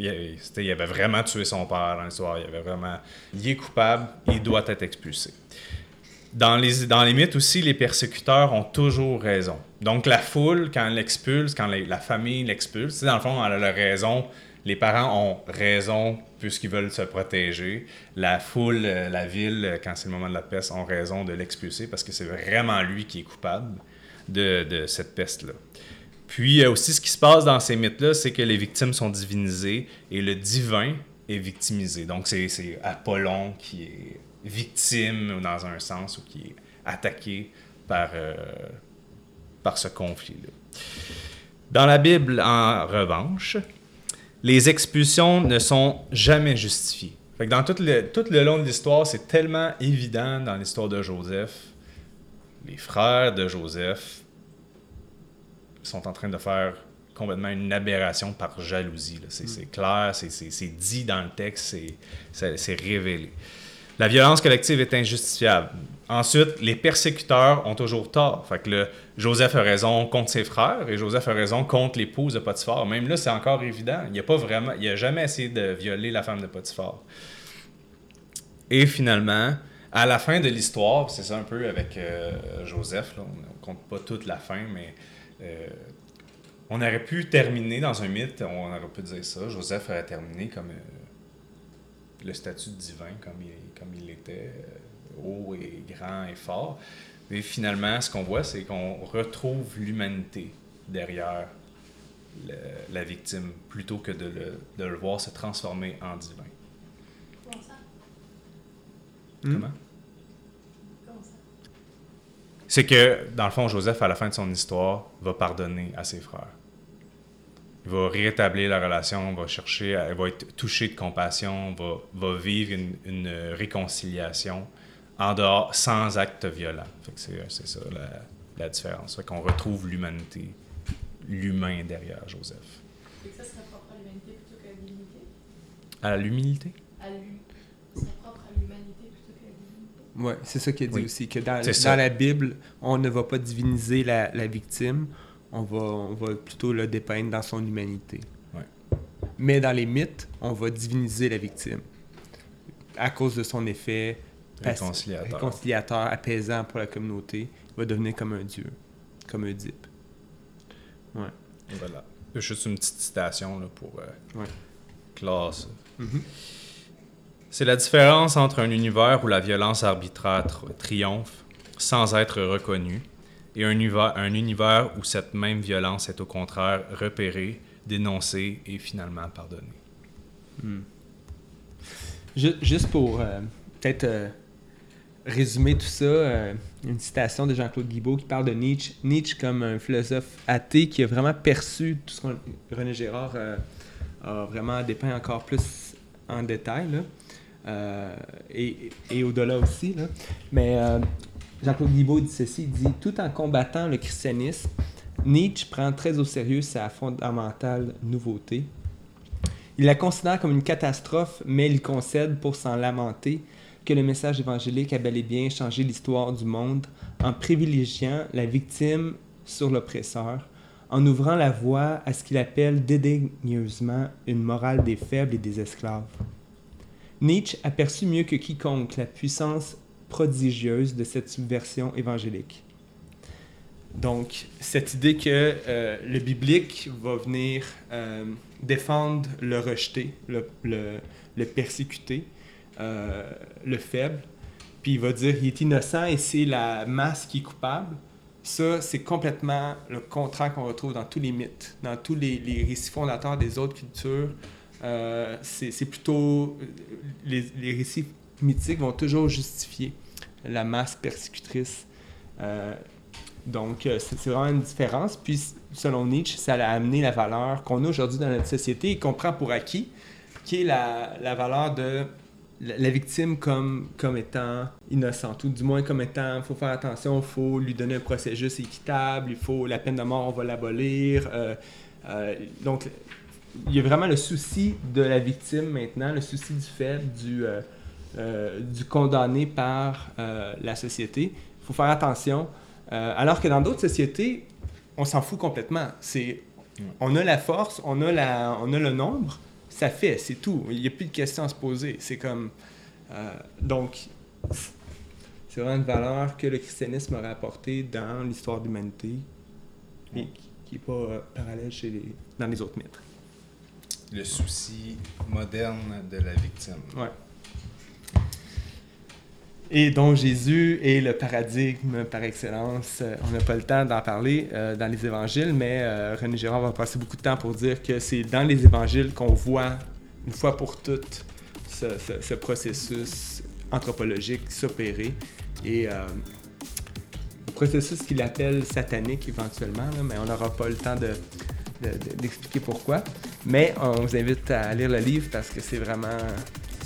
Il, 0.00 0.70
avait 0.70 0.86
vraiment 0.86 1.22
tué 1.22 1.44
son 1.44 1.66
père 1.66 1.96
dans 1.96 2.04
l'histoire. 2.04 2.38
Il 2.38 2.46
avait 2.46 2.62
vraiment. 2.62 2.98
Il 3.34 3.48
est 3.48 3.56
coupable, 3.56 4.08
il 4.28 4.42
doit 4.42 4.64
être 4.66 4.82
expulsé. 4.82 5.32
Dans 6.32 6.56
les, 6.56 6.86
dans 6.86 7.02
les 7.02 7.12
mythes 7.12 7.36
aussi, 7.36 7.60
les 7.60 7.74
persécuteurs 7.74 8.52
ont 8.52 8.62
toujours 8.62 9.20
raison. 9.20 9.58
Donc 9.80 10.06
la 10.06 10.18
foule, 10.18 10.70
quand 10.72 10.86
elle 10.86 10.94
l'expulse, 10.94 11.54
quand 11.54 11.66
la, 11.66 11.98
famille 11.98 12.44
l'expulse, 12.44 13.02
dans 13.02 13.16
le 13.16 13.20
fond, 13.20 13.44
elle 13.44 13.52
a 13.52 13.58
la 13.58 13.72
raison 13.72 14.26
les 14.64 14.76
parents 14.76 15.22
ont 15.22 15.52
raison 15.52 16.18
puisqu'ils 16.38 16.70
veulent 16.70 16.90
se 16.90 17.02
protéger. 17.02 17.86
La 18.16 18.38
foule, 18.38 18.82
euh, 18.84 19.08
la 19.08 19.26
ville, 19.26 19.64
euh, 19.64 19.78
quand 19.82 19.94
c'est 19.94 20.06
le 20.06 20.12
moment 20.12 20.28
de 20.28 20.34
la 20.34 20.42
peste, 20.42 20.72
ont 20.72 20.84
raison 20.84 21.24
de 21.24 21.32
l'expulser 21.32 21.86
parce 21.86 22.02
que 22.02 22.12
c'est 22.12 22.24
vraiment 22.24 22.82
lui 22.82 23.04
qui 23.04 23.20
est 23.20 23.24
coupable 23.24 23.80
de, 24.28 24.84
cette 24.86 25.14
peste-là. 25.14 25.54
Puis 26.30 26.62
euh, 26.62 26.70
aussi, 26.70 26.92
ce 26.92 27.00
qui 27.00 27.10
se 27.10 27.18
passe 27.18 27.44
dans 27.44 27.58
ces 27.58 27.74
mythes-là, 27.74 28.14
c'est 28.14 28.30
que 28.30 28.42
les 28.42 28.56
victimes 28.56 28.92
sont 28.92 29.10
divinisées 29.10 29.88
et 30.12 30.22
le 30.22 30.36
divin 30.36 30.94
est 31.28 31.38
victimisé. 31.38 32.04
Donc, 32.04 32.28
c'est 32.28 32.78
Apollon 32.84 33.54
qui 33.58 33.82
est 33.82 34.20
victime 34.44 35.40
dans 35.42 35.66
un 35.66 35.80
sens 35.80 36.18
ou 36.18 36.22
qui 36.22 36.38
est 36.38 36.56
attaqué 36.86 37.50
par, 37.88 38.10
par 39.64 39.76
ce 39.76 39.88
conflit-là. 39.88 40.48
Dans 41.72 41.86
la 41.86 41.98
Bible, 41.98 42.40
en 42.40 42.86
revanche, 42.86 43.56
les 44.44 44.68
expulsions 44.68 45.40
ne 45.40 45.58
sont 45.58 46.00
jamais 46.12 46.56
justifiées. 46.56 47.16
dans 47.48 47.64
tout 47.64 47.74
le, 47.80 48.02
tout 48.12 48.24
le 48.30 48.44
long 48.44 48.58
de 48.58 48.62
l'histoire, 48.62 49.04
c'est 49.04 49.26
tellement 49.26 49.72
évident 49.80 50.40
dans 50.40 50.56
l'histoire 50.56 50.88
de 50.88 51.02
Joseph 51.02 51.70
les 52.66 52.76
frères 52.76 53.34
de 53.34 53.48
Joseph 53.48 54.22
sont 55.82 56.06
en 56.08 56.12
train 56.12 56.28
de 56.28 56.38
faire 56.38 56.74
complètement 57.14 57.48
une 57.48 57.72
aberration 57.72 58.32
par 58.32 58.60
jalousie. 58.60 59.16
là. 59.22 59.26
C'est 59.28 59.70
clair, 59.70 60.10
c'est- 60.14 60.76
dit 60.76 61.04
dans 61.04 61.22
le 61.22 61.30
texte, 61.30 61.76
c'est- 62.32 62.80
révélé. 62.80 63.32
La 63.98 64.08
violence 64.08 64.40
collective 64.40 64.80
est 64.80 64.94
injustifiable. 64.94 65.68
Ensuite, 66.08 66.60
les 66.62 66.74
persécuteurs 66.74 67.66
ont 67.66 67.74
toujours 67.74 68.10
tort. 68.10 68.46
Fait 68.48 68.58
que 68.62 68.88
Joseph 69.18 69.54
a 69.54 69.62
raison 69.62 70.06
contre 70.06 70.30
ses 70.30 70.42
frères 70.44 70.88
et 70.88 70.96
Joseph 70.96 71.28
a 71.28 71.34
raison 71.34 71.64
contre 71.64 71.98
l'épouse 71.98 72.32
de 72.32 72.38
Potiphar. 72.38 72.86
Même 72.86 73.06
là, 73.08 73.18
c'est 73.18 73.28
encore 73.30 73.62
évident. 73.62 74.00
Il 74.08 74.14
n'a 74.14 74.22
pas 74.22 74.36
vraiment, 74.36 74.72
il 74.80 74.88
a 74.88 74.96
jamais 74.96 75.24
essayé 75.24 75.50
de 75.50 75.72
violer 75.72 76.10
la 76.10 76.22
femme 76.22 76.40
de 76.40 76.46
Potiphar. 76.46 76.94
Et 78.70 78.86
finalement, 78.86 79.54
à 79.92 80.06
la 80.06 80.18
fin 80.18 80.40
de 80.40 80.48
l'histoire, 80.48 81.10
c'est 81.10 81.22
ça 81.24 81.36
un 81.36 81.42
peu 81.42 81.68
avec 81.68 81.96
euh, 81.96 82.64
Joseph, 82.64 83.16
là, 83.16 83.24
on 83.26 83.36
ne 83.40 83.60
compte 83.60 83.82
pas 83.88 83.98
toute 83.98 84.26
la 84.26 84.36
fin, 84.36 84.62
mais 84.72 84.94
euh, 85.42 85.68
on 86.68 86.80
aurait 86.80 87.04
pu 87.04 87.28
terminer 87.28 87.80
dans 87.80 88.02
un 88.02 88.08
mythe, 88.08 88.42
on 88.42 88.68
aurait 88.70 88.88
pu 88.88 89.02
dire 89.02 89.24
ça. 89.24 89.48
Joseph 89.48 89.88
aurait 89.90 90.06
terminé 90.06 90.48
comme 90.48 90.70
euh, 90.70 92.24
le 92.24 92.32
statut 92.34 92.70
divin, 92.70 93.12
comme 93.20 93.40
il, 93.42 93.78
comme 93.78 93.92
il 93.94 94.10
était, 94.10 94.52
euh, 94.54 95.22
haut 95.24 95.54
et 95.54 95.82
grand 95.88 96.26
et 96.26 96.36
fort. 96.36 96.78
Et 97.30 97.42
finalement, 97.42 98.00
ce 98.00 98.10
qu'on 98.10 98.22
voit, 98.22 98.44
c'est 98.44 98.62
qu'on 98.64 98.96
retrouve 99.04 99.78
l'humanité 99.78 100.52
derrière 100.88 101.46
le- 102.46 102.54
la 102.92 103.04
victime, 103.04 103.52
plutôt 103.68 103.98
que 103.98 104.12
de 104.12 104.26
le, 104.26 104.58
de 104.78 104.84
le 104.84 104.96
voir 104.96 105.20
se 105.20 105.30
transformer 105.30 105.96
en 106.02 106.16
divin. 106.16 106.44
Comment 107.44 107.62
ça? 107.62 107.74
Hmm? 109.44 109.52
Comment? 109.54 109.72
C'est 112.70 112.86
que, 112.86 113.26
dans 113.34 113.46
le 113.46 113.50
fond, 113.50 113.66
Joseph, 113.66 114.00
à 114.00 114.06
la 114.06 114.14
fin 114.14 114.28
de 114.28 114.34
son 114.34 114.48
histoire, 114.48 115.06
va 115.22 115.34
pardonner 115.34 115.90
à 115.96 116.04
ses 116.04 116.20
frères. 116.20 116.46
Il 117.84 117.90
va 117.90 118.08
rétablir 118.08 118.70
la 118.70 118.78
relation, 118.78 119.34
va 119.34 119.48
chercher, 119.48 119.96
à- 119.96 120.14
va 120.14 120.28
être 120.28 120.54
touché 120.54 120.86
de 120.86 120.94
compassion, 120.94 121.74
va, 121.74 121.94
va 122.14 122.38
vivre 122.38 122.72
une, 122.72 122.94
une 123.04 123.28
réconciliation 123.54 124.68
en 125.18 125.34
dehors, 125.34 125.74
sans 125.74 126.16
acte 126.16 126.44
violent. 126.44 126.84
C'est, 127.16 127.66
ça 127.66 127.80
la, 127.90 128.22
la 128.56 128.68
différence. 128.68 129.16
Fait 129.16 129.26
qu'on 129.26 129.40
retrouve 129.40 129.88
l'humanité, 129.88 130.54
l'humain 131.28 131.82
derrière 131.82 132.22
Joseph. 132.28 132.56
Que 133.24 133.30
ça 133.36 133.42
serait 133.42 133.64
propre 133.68 133.86
à 133.92 133.98
l'humanité 133.98 134.38
plutôt 134.46 134.62
qu'à? 134.62 136.08
À 136.08 136.16
l'humilité? 136.16 136.72
À 137.00 137.08
lui. 137.10 137.40
Ça 137.96 138.00
serait 138.02 138.12
propre 138.22 138.42
à 138.48 138.60
l'humanité 138.60 139.10
plutôt 139.10 139.32
qu'à 139.40 139.48
la 139.48 139.54
divinité? 139.58 139.99
Oui, 140.16 140.32
c'est 140.42 140.58
ça 140.58 140.72
qu'il 140.72 140.88
dit 140.90 140.96
Oui. 140.96 141.04
aussi, 141.04 141.28
que 141.28 141.38
dans, 141.38 141.62
la 141.96 142.08
Bible, 142.08 142.56
on 142.82 142.98
ne 142.98 143.08
va 143.08 143.22
pas 143.24 143.38
diviniser 143.38 144.02
la, 144.04 144.30
la 144.34 144.46
victime, 144.46 145.06
on 145.52 145.62
va, 145.62 145.78
on 145.78 146.14
va 146.14 146.34
plutôt 146.34 146.72
le 146.72 146.86
dépeindre 146.86 147.30
dans 147.30 147.42
son 147.42 147.64
humanité. 147.64 148.20
Ouais. 148.54 148.64
Mais 149.38 149.60
dans 149.60 149.72
les 149.72 149.86
mythes, 149.86 150.28
on 150.40 150.52
va 150.52 150.70
diviniser 150.70 151.28
la 151.28 151.38
victime 151.38 151.80
à 152.96 153.10
cause 153.10 153.36
de 153.36 153.42
son 153.42 153.66
effet 153.66 154.18
Réconciliateur. 154.62 155.32
réconciliateur, 155.40 155.98
apaisant 156.00 156.64
pour 156.64 156.80
la 156.80 156.86
communauté. 156.86 157.48
Il 157.70 157.76
va 157.78 157.84
devenir 157.86 158.14
comme 158.14 158.34
un 158.34 158.44
dieu, 158.44 158.66
comme 159.26 159.44
un 159.44 159.48
Oedipe. 159.48 159.86
Ouais. 161.14 161.28
Voilà. 161.78 162.04
Juste 162.34 162.66
une 162.66 162.74
petite 162.74 163.00
citation 163.00 163.58
là, 163.58 163.66
pour 163.74 163.92
euh, 164.00 164.38
Ouais. 164.38 164.46
ça. 165.52 165.66
Mhm. 165.98 166.22
C'est 167.50 167.64
la 167.64 167.76
différence 167.76 168.36
entre 168.36 168.60
un 168.60 168.70
univers 168.70 169.20
où 169.24 169.26
la 169.26 169.40
violence 169.40 169.82
arbitraire 169.82 170.46
tr- 170.46 170.76
triomphe 170.78 171.44
sans 171.78 172.14
être 172.14 172.40
reconnue 172.42 173.00
et 173.56 173.64
un 173.64 173.70
univers, 173.72 174.12
un 174.16 174.32
univers 174.34 174.90
où 174.98 175.02
cette 175.04 175.34
même 175.34 175.60
violence 175.60 176.08
est 176.08 176.20
au 176.20 176.26
contraire 176.26 176.84
repérée, 176.92 177.60
dénoncée 177.86 178.60
et 178.66 178.78
finalement 178.78 179.28
pardonnée. 179.34 179.66
Hmm. 180.62 180.80
Ju- 182.36 182.54
Juste 182.62 182.88
pour 182.88 183.20
euh, 183.20 183.40
peut-être 183.80 184.04
euh, 184.04 184.28
résumer 185.26 185.74
tout 185.76 185.86
ça, 185.86 186.04
euh, 186.04 186.54
une 186.84 187.00
citation 187.00 187.48
de 187.48 187.54
Jean-Claude 187.54 187.88
Guibault 187.88 188.16
qui 188.16 188.26
parle 188.26 188.44
de 188.44 188.52
Nietzsche. 188.52 188.94
Nietzsche 189.02 189.36
comme 189.36 189.64
un 189.64 189.78
philosophe 189.80 190.28
athée 190.46 190.88
qui 190.88 191.02
a 191.02 191.06
vraiment 191.08 191.34
perçu 191.34 191.98
tout 192.06 192.14
ce 192.14 192.20
que 192.20 192.74
René 192.76 192.94
Gérard 192.94 193.34
a 194.22 194.44
vraiment 194.44 194.80
dépeint 194.84 195.16
encore 195.16 195.44
plus 195.44 195.94
en 196.28 196.44
détail, 196.44 196.92
là. 196.92 196.98
Euh, 197.70 198.16
et, 198.50 199.22
au-delà 199.22 199.58
aussi. 199.58 199.94
Là. 199.94 200.04
Mais 200.52 200.76
euh, 200.76 200.98
Jean-Claude 201.62 201.90
Guibault 201.90 202.20
dit 202.20 202.28
ceci, 202.28 202.64
il 202.64 202.70
dit 202.70 202.92
«Tout 203.00 203.20
en 203.20 203.30
combattant 203.30 203.86
le 203.86 203.96
christianisme, 203.96 204.70
Nietzsche 205.24 205.66
prend 205.70 205.92
très 205.92 206.18
au 206.18 206.24
sérieux 206.24 206.62
sa 206.62 206.88
fondamentale 206.88 207.94
nouveauté. 208.02 208.64
Il 209.78 209.86
la 209.86 209.94
considère 209.94 210.40
comme 210.40 210.50
une 210.52 210.62
catastrophe, 210.62 211.42
mais 211.46 211.66
il 211.66 211.80
concède 211.80 212.38
pour 212.40 212.56
s'en 212.56 212.76
lamenter 212.76 213.42
que 213.84 213.94
le 213.94 214.02
message 214.02 214.40
évangélique 214.40 214.92
a 214.92 214.98
bel 214.98 215.16
et 215.16 215.22
bien 215.22 215.48
changé 215.48 215.82
l'histoire 215.82 216.32
du 216.32 216.44
monde 216.44 216.86
en 217.22 217.32
privilégiant 217.32 218.24
la 218.34 218.46
victime 218.46 219.14
sur 219.44 219.70
l'oppresseur, 219.70 220.46
en 220.90 221.06
ouvrant 221.06 221.34
la 221.34 221.50
voie 221.50 222.02
à 222.04 222.12
ce 222.12 222.24
qu'il 222.24 222.36
appelle 222.36 222.84
dédaigneusement 222.84 224.08
une 224.26 224.42
morale 224.42 224.82
des 224.84 224.96
faibles 224.96 225.34
et 225.34 225.38
des 225.38 225.60
esclaves. 225.60 226.04
Nietzsche 227.20 227.58
aperçut 227.62 228.06
mieux 228.06 228.22
que 228.22 228.36
quiconque 228.36 228.96
la 228.96 229.06
puissance 229.06 229.76
prodigieuse 230.08 230.94
de 230.94 231.04
cette 231.04 231.28
subversion 231.28 231.94
évangélique. 231.94 232.64
Donc, 233.94 234.46
cette 234.60 234.94
idée 234.94 235.16
que 235.16 235.56
euh, 235.66 235.98
le 236.06 236.18
biblique 236.20 236.88
va 237.02 237.16
venir 237.16 237.64
euh, 237.92 238.24
défendre 238.62 239.28
le 239.40 239.58
rejeté, 239.58 240.14
le, 240.28 240.48
le, 240.62 240.98
le 241.36 241.44
persécuté, 241.44 242.24
euh, 242.78 243.28
le 243.64 243.78
faible, 243.78 244.22
puis 244.82 244.92
il 244.92 245.00
va 245.00 245.12
dire 245.12 245.34
il 245.40 245.48
est 245.48 245.60
innocent 245.60 246.06
et 246.06 246.16
c'est 246.16 246.44
la 246.44 246.86
masse 246.86 247.26
qui 247.26 247.38
est 247.38 247.42
coupable. 247.42 247.96
Ça, 248.42 248.80
c'est 248.80 249.00
complètement 249.00 249.74
le 249.90 250.00
contraire 250.00 250.54
qu'on 250.54 250.64
retrouve 250.64 250.94
dans 250.94 251.04
tous 251.04 251.20
les 251.20 251.32
mythes, 251.32 251.76
dans 251.82 251.96
tous 251.96 252.14
les, 252.14 252.38
les 252.38 252.64
récits 252.64 252.90
fondateurs 252.90 253.36
des 253.36 253.58
autres 253.58 253.74
cultures. 253.74 254.30
Euh, 254.82 255.36
c'est 255.42 255.84
plutôt. 255.84 256.58
Les, 257.24 257.44
les 257.60 257.74
récits 257.74 258.06
mythiques 258.42 258.80
vont 258.80 258.92
toujours 258.92 259.28
justifier 259.28 259.92
la 260.44 260.64
masse 260.64 260.96
persécutrice. 260.96 261.86
Euh, 262.40 262.74
donc, 263.46 263.86
euh, 263.86 263.98
c'est 263.98 264.16
vraiment 264.30 264.46
une 264.46 264.60
différence. 264.60 265.16
Puis, 265.16 265.40
selon 265.72 266.06
Nietzsche, 266.06 266.36
ça 266.36 266.54
a 266.54 266.72
amené 266.72 267.02
la 267.02 267.10
valeur 267.10 267.62
qu'on 267.64 267.84
a 267.84 267.88
aujourd'hui 267.88 268.18
dans 268.18 268.28
notre 268.28 268.46
société 268.46 268.92
et 268.92 268.98
qu'on 268.98 269.12
prend 269.12 269.32
pour 269.32 269.50
acquis, 269.52 269.88
qui 270.44 270.62
est 270.62 270.64
la, 270.64 271.34
valeur 271.34 271.74
de 271.74 272.04
la, 272.60 272.90
victime 272.90 273.38
comme, 273.38 273.88
comme 273.96 274.16
étant 274.16 274.68
innocente, 274.90 275.44
ou 275.44 275.48
du 275.48 275.62
moins 275.62 275.82
comme 275.82 276.00
étant, 276.00 276.36
il 276.36 276.42
faut 276.42 276.54
faire 276.54 276.70
attention, 276.70 277.18
il 277.18 277.26
faut 277.26 277.58
lui 277.58 277.74
donner 277.74 277.96
un 277.96 278.00
procès 278.00 278.36
juste 278.36 278.60
et 278.60 278.64
équitable, 278.64 279.30
il 279.30 279.36
faut 279.36 279.66
la 279.66 279.78
peine 279.78 279.96
de 279.96 280.02
mort, 280.02 280.28
on 280.28 280.32
va 280.32 280.44
l'abolir. 280.44 281.28
Euh, 281.32 281.54
euh, 282.08 282.34
donc, 282.62 282.88
il 283.66 283.74
y 283.74 283.80
a 283.80 283.82
vraiment 283.82 284.06
le 284.06 284.16
souci 284.16 284.74
de 284.94 285.02
la 285.02 285.18
victime 285.18 285.70
maintenant, 285.70 286.12
le 286.12 286.20
souci 286.20 286.54
du 286.54 286.60
faible, 286.60 287.04
du, 287.12 287.44
euh, 287.44 287.60
euh, 288.18 288.60
du 288.60 288.84
condamné 288.84 289.46
par 289.46 290.10
euh, 290.18 290.54
la 290.60 290.76
société. 290.76 291.32
Il 291.34 291.66
faut 291.66 291.72
faire 291.72 291.90
attention. 291.90 292.48
Alors 292.92 293.40
que 293.40 293.46
dans 293.46 293.60
d'autres 293.60 293.82
sociétés, 293.82 294.48
on 294.96 295.04
s'en 295.04 295.22
fout 295.22 295.38
complètement. 295.38 295.86
C'est, 296.00 296.42
on 296.98 297.14
a 297.14 297.22
la 297.22 297.38
force, 297.38 297.80
on 297.84 298.02
a, 298.02 298.10
la, 298.10 298.58
on 298.60 298.72
a 298.72 298.80
le 298.80 298.90
nombre, 298.90 299.38
ça 299.68 299.88
fait, 299.88 300.18
c'est 300.18 300.34
tout. 300.34 300.66
Il 300.68 300.80
n'y 300.80 300.88
a 300.88 300.90
plus 300.90 301.06
de 301.06 301.12
questions 301.12 301.44
à 301.44 301.48
se 301.48 301.54
poser. 301.54 301.98
C'est 302.00 302.16
comme. 302.16 302.50
donc, 303.62 304.08
c'est 305.48 305.60
vraiment 305.60 305.76
une 305.76 305.84
valeur 305.84 306.36
que 306.36 306.48
le 306.48 306.58
christianisme 306.58 307.14
aurait 307.14 307.28
apportée 307.28 307.84
dans 307.84 308.24
l'histoire 308.24 308.60
de 308.60 308.64
l'humanité 308.64 309.10
et 310.16 310.26
qui 310.64 310.74
n'est 310.74 310.80
pas 310.80 311.24
parallèle 311.32 311.70
chez 311.70 311.90
les, 311.90 312.12
dans 312.40 312.48
les 312.48 312.60
autres 312.60 312.76
mythes. 312.76 312.98
Le 314.12 314.24
souci 314.24 314.96
moderne 315.28 316.02
de 316.10 316.16
la 316.18 316.32
victime. 316.34 316.74
Ouais. 316.96 317.10
Et 319.72 319.92
donc 319.92 320.16
Jésus 320.16 320.80
est 320.82 321.00
le 321.00 321.12
paradigme 321.12 322.02
par 322.04 322.24
excellence. 322.24 322.98
Euh, 323.02 323.14
On 323.24 323.30
n'a 323.30 323.38
pas 323.38 323.54
le 323.54 323.62
temps 323.62 323.84
d'en 323.84 324.00
parler 324.00 324.48
euh, 324.52 324.74
dans 324.74 324.88
les 324.90 325.06
évangiles, 325.06 325.52
mais 325.52 325.78
euh, 325.82 326.16
René 326.20 326.36
Girard 326.36 326.60
va 326.60 326.72
passer 326.72 326.98
beaucoup 326.98 327.16
de 327.16 327.22
temps 327.22 327.36
pour 327.36 327.54
dire 327.54 327.80
que 327.80 328.00
c'est 328.00 328.22
dans 328.24 328.42
les 328.42 328.64
évangiles 328.64 329.12
qu'on 329.14 329.32
voit 329.32 329.78
une 330.26 330.32
fois 330.32 330.56
pour 330.56 330.82
toutes 330.82 331.24
ce, 331.68 331.86
ce- 331.98 332.20
ce 332.20 332.34
processus 332.34 333.44
anthropologique 333.70 334.50
s'opérer. 334.50 335.14
Et 335.64 335.84
le 335.86 337.52
processus 337.54 338.02
qu'il 338.02 338.20
appelle 338.22 338.64
satanique 338.64 339.28
éventuellement, 339.28 339.88
mais 340.02 340.16
on 340.18 340.24
n'aura 340.24 340.52
pas 340.56 340.68
le 340.68 340.74
temps 340.74 340.96
de- 340.96 341.14
de- 341.82 341.88
de- 341.90 342.14
d'expliquer 342.16 342.60
pourquoi. 342.60 343.02
Mais 343.46 343.74
on 343.80 343.92
vous 344.02 344.16
invite 344.16 344.50
à 344.50 344.74
lire 344.74 344.88
le 344.88 344.98
livre 344.98 345.28
parce 345.30 345.48
que 345.50 345.60
c'est 345.60 345.78
vraiment 345.78 346.08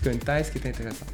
une 0.07 0.19
thèse 0.19 0.51
qui 0.51 0.59
est 0.59 0.69
intéressante. 0.69 1.09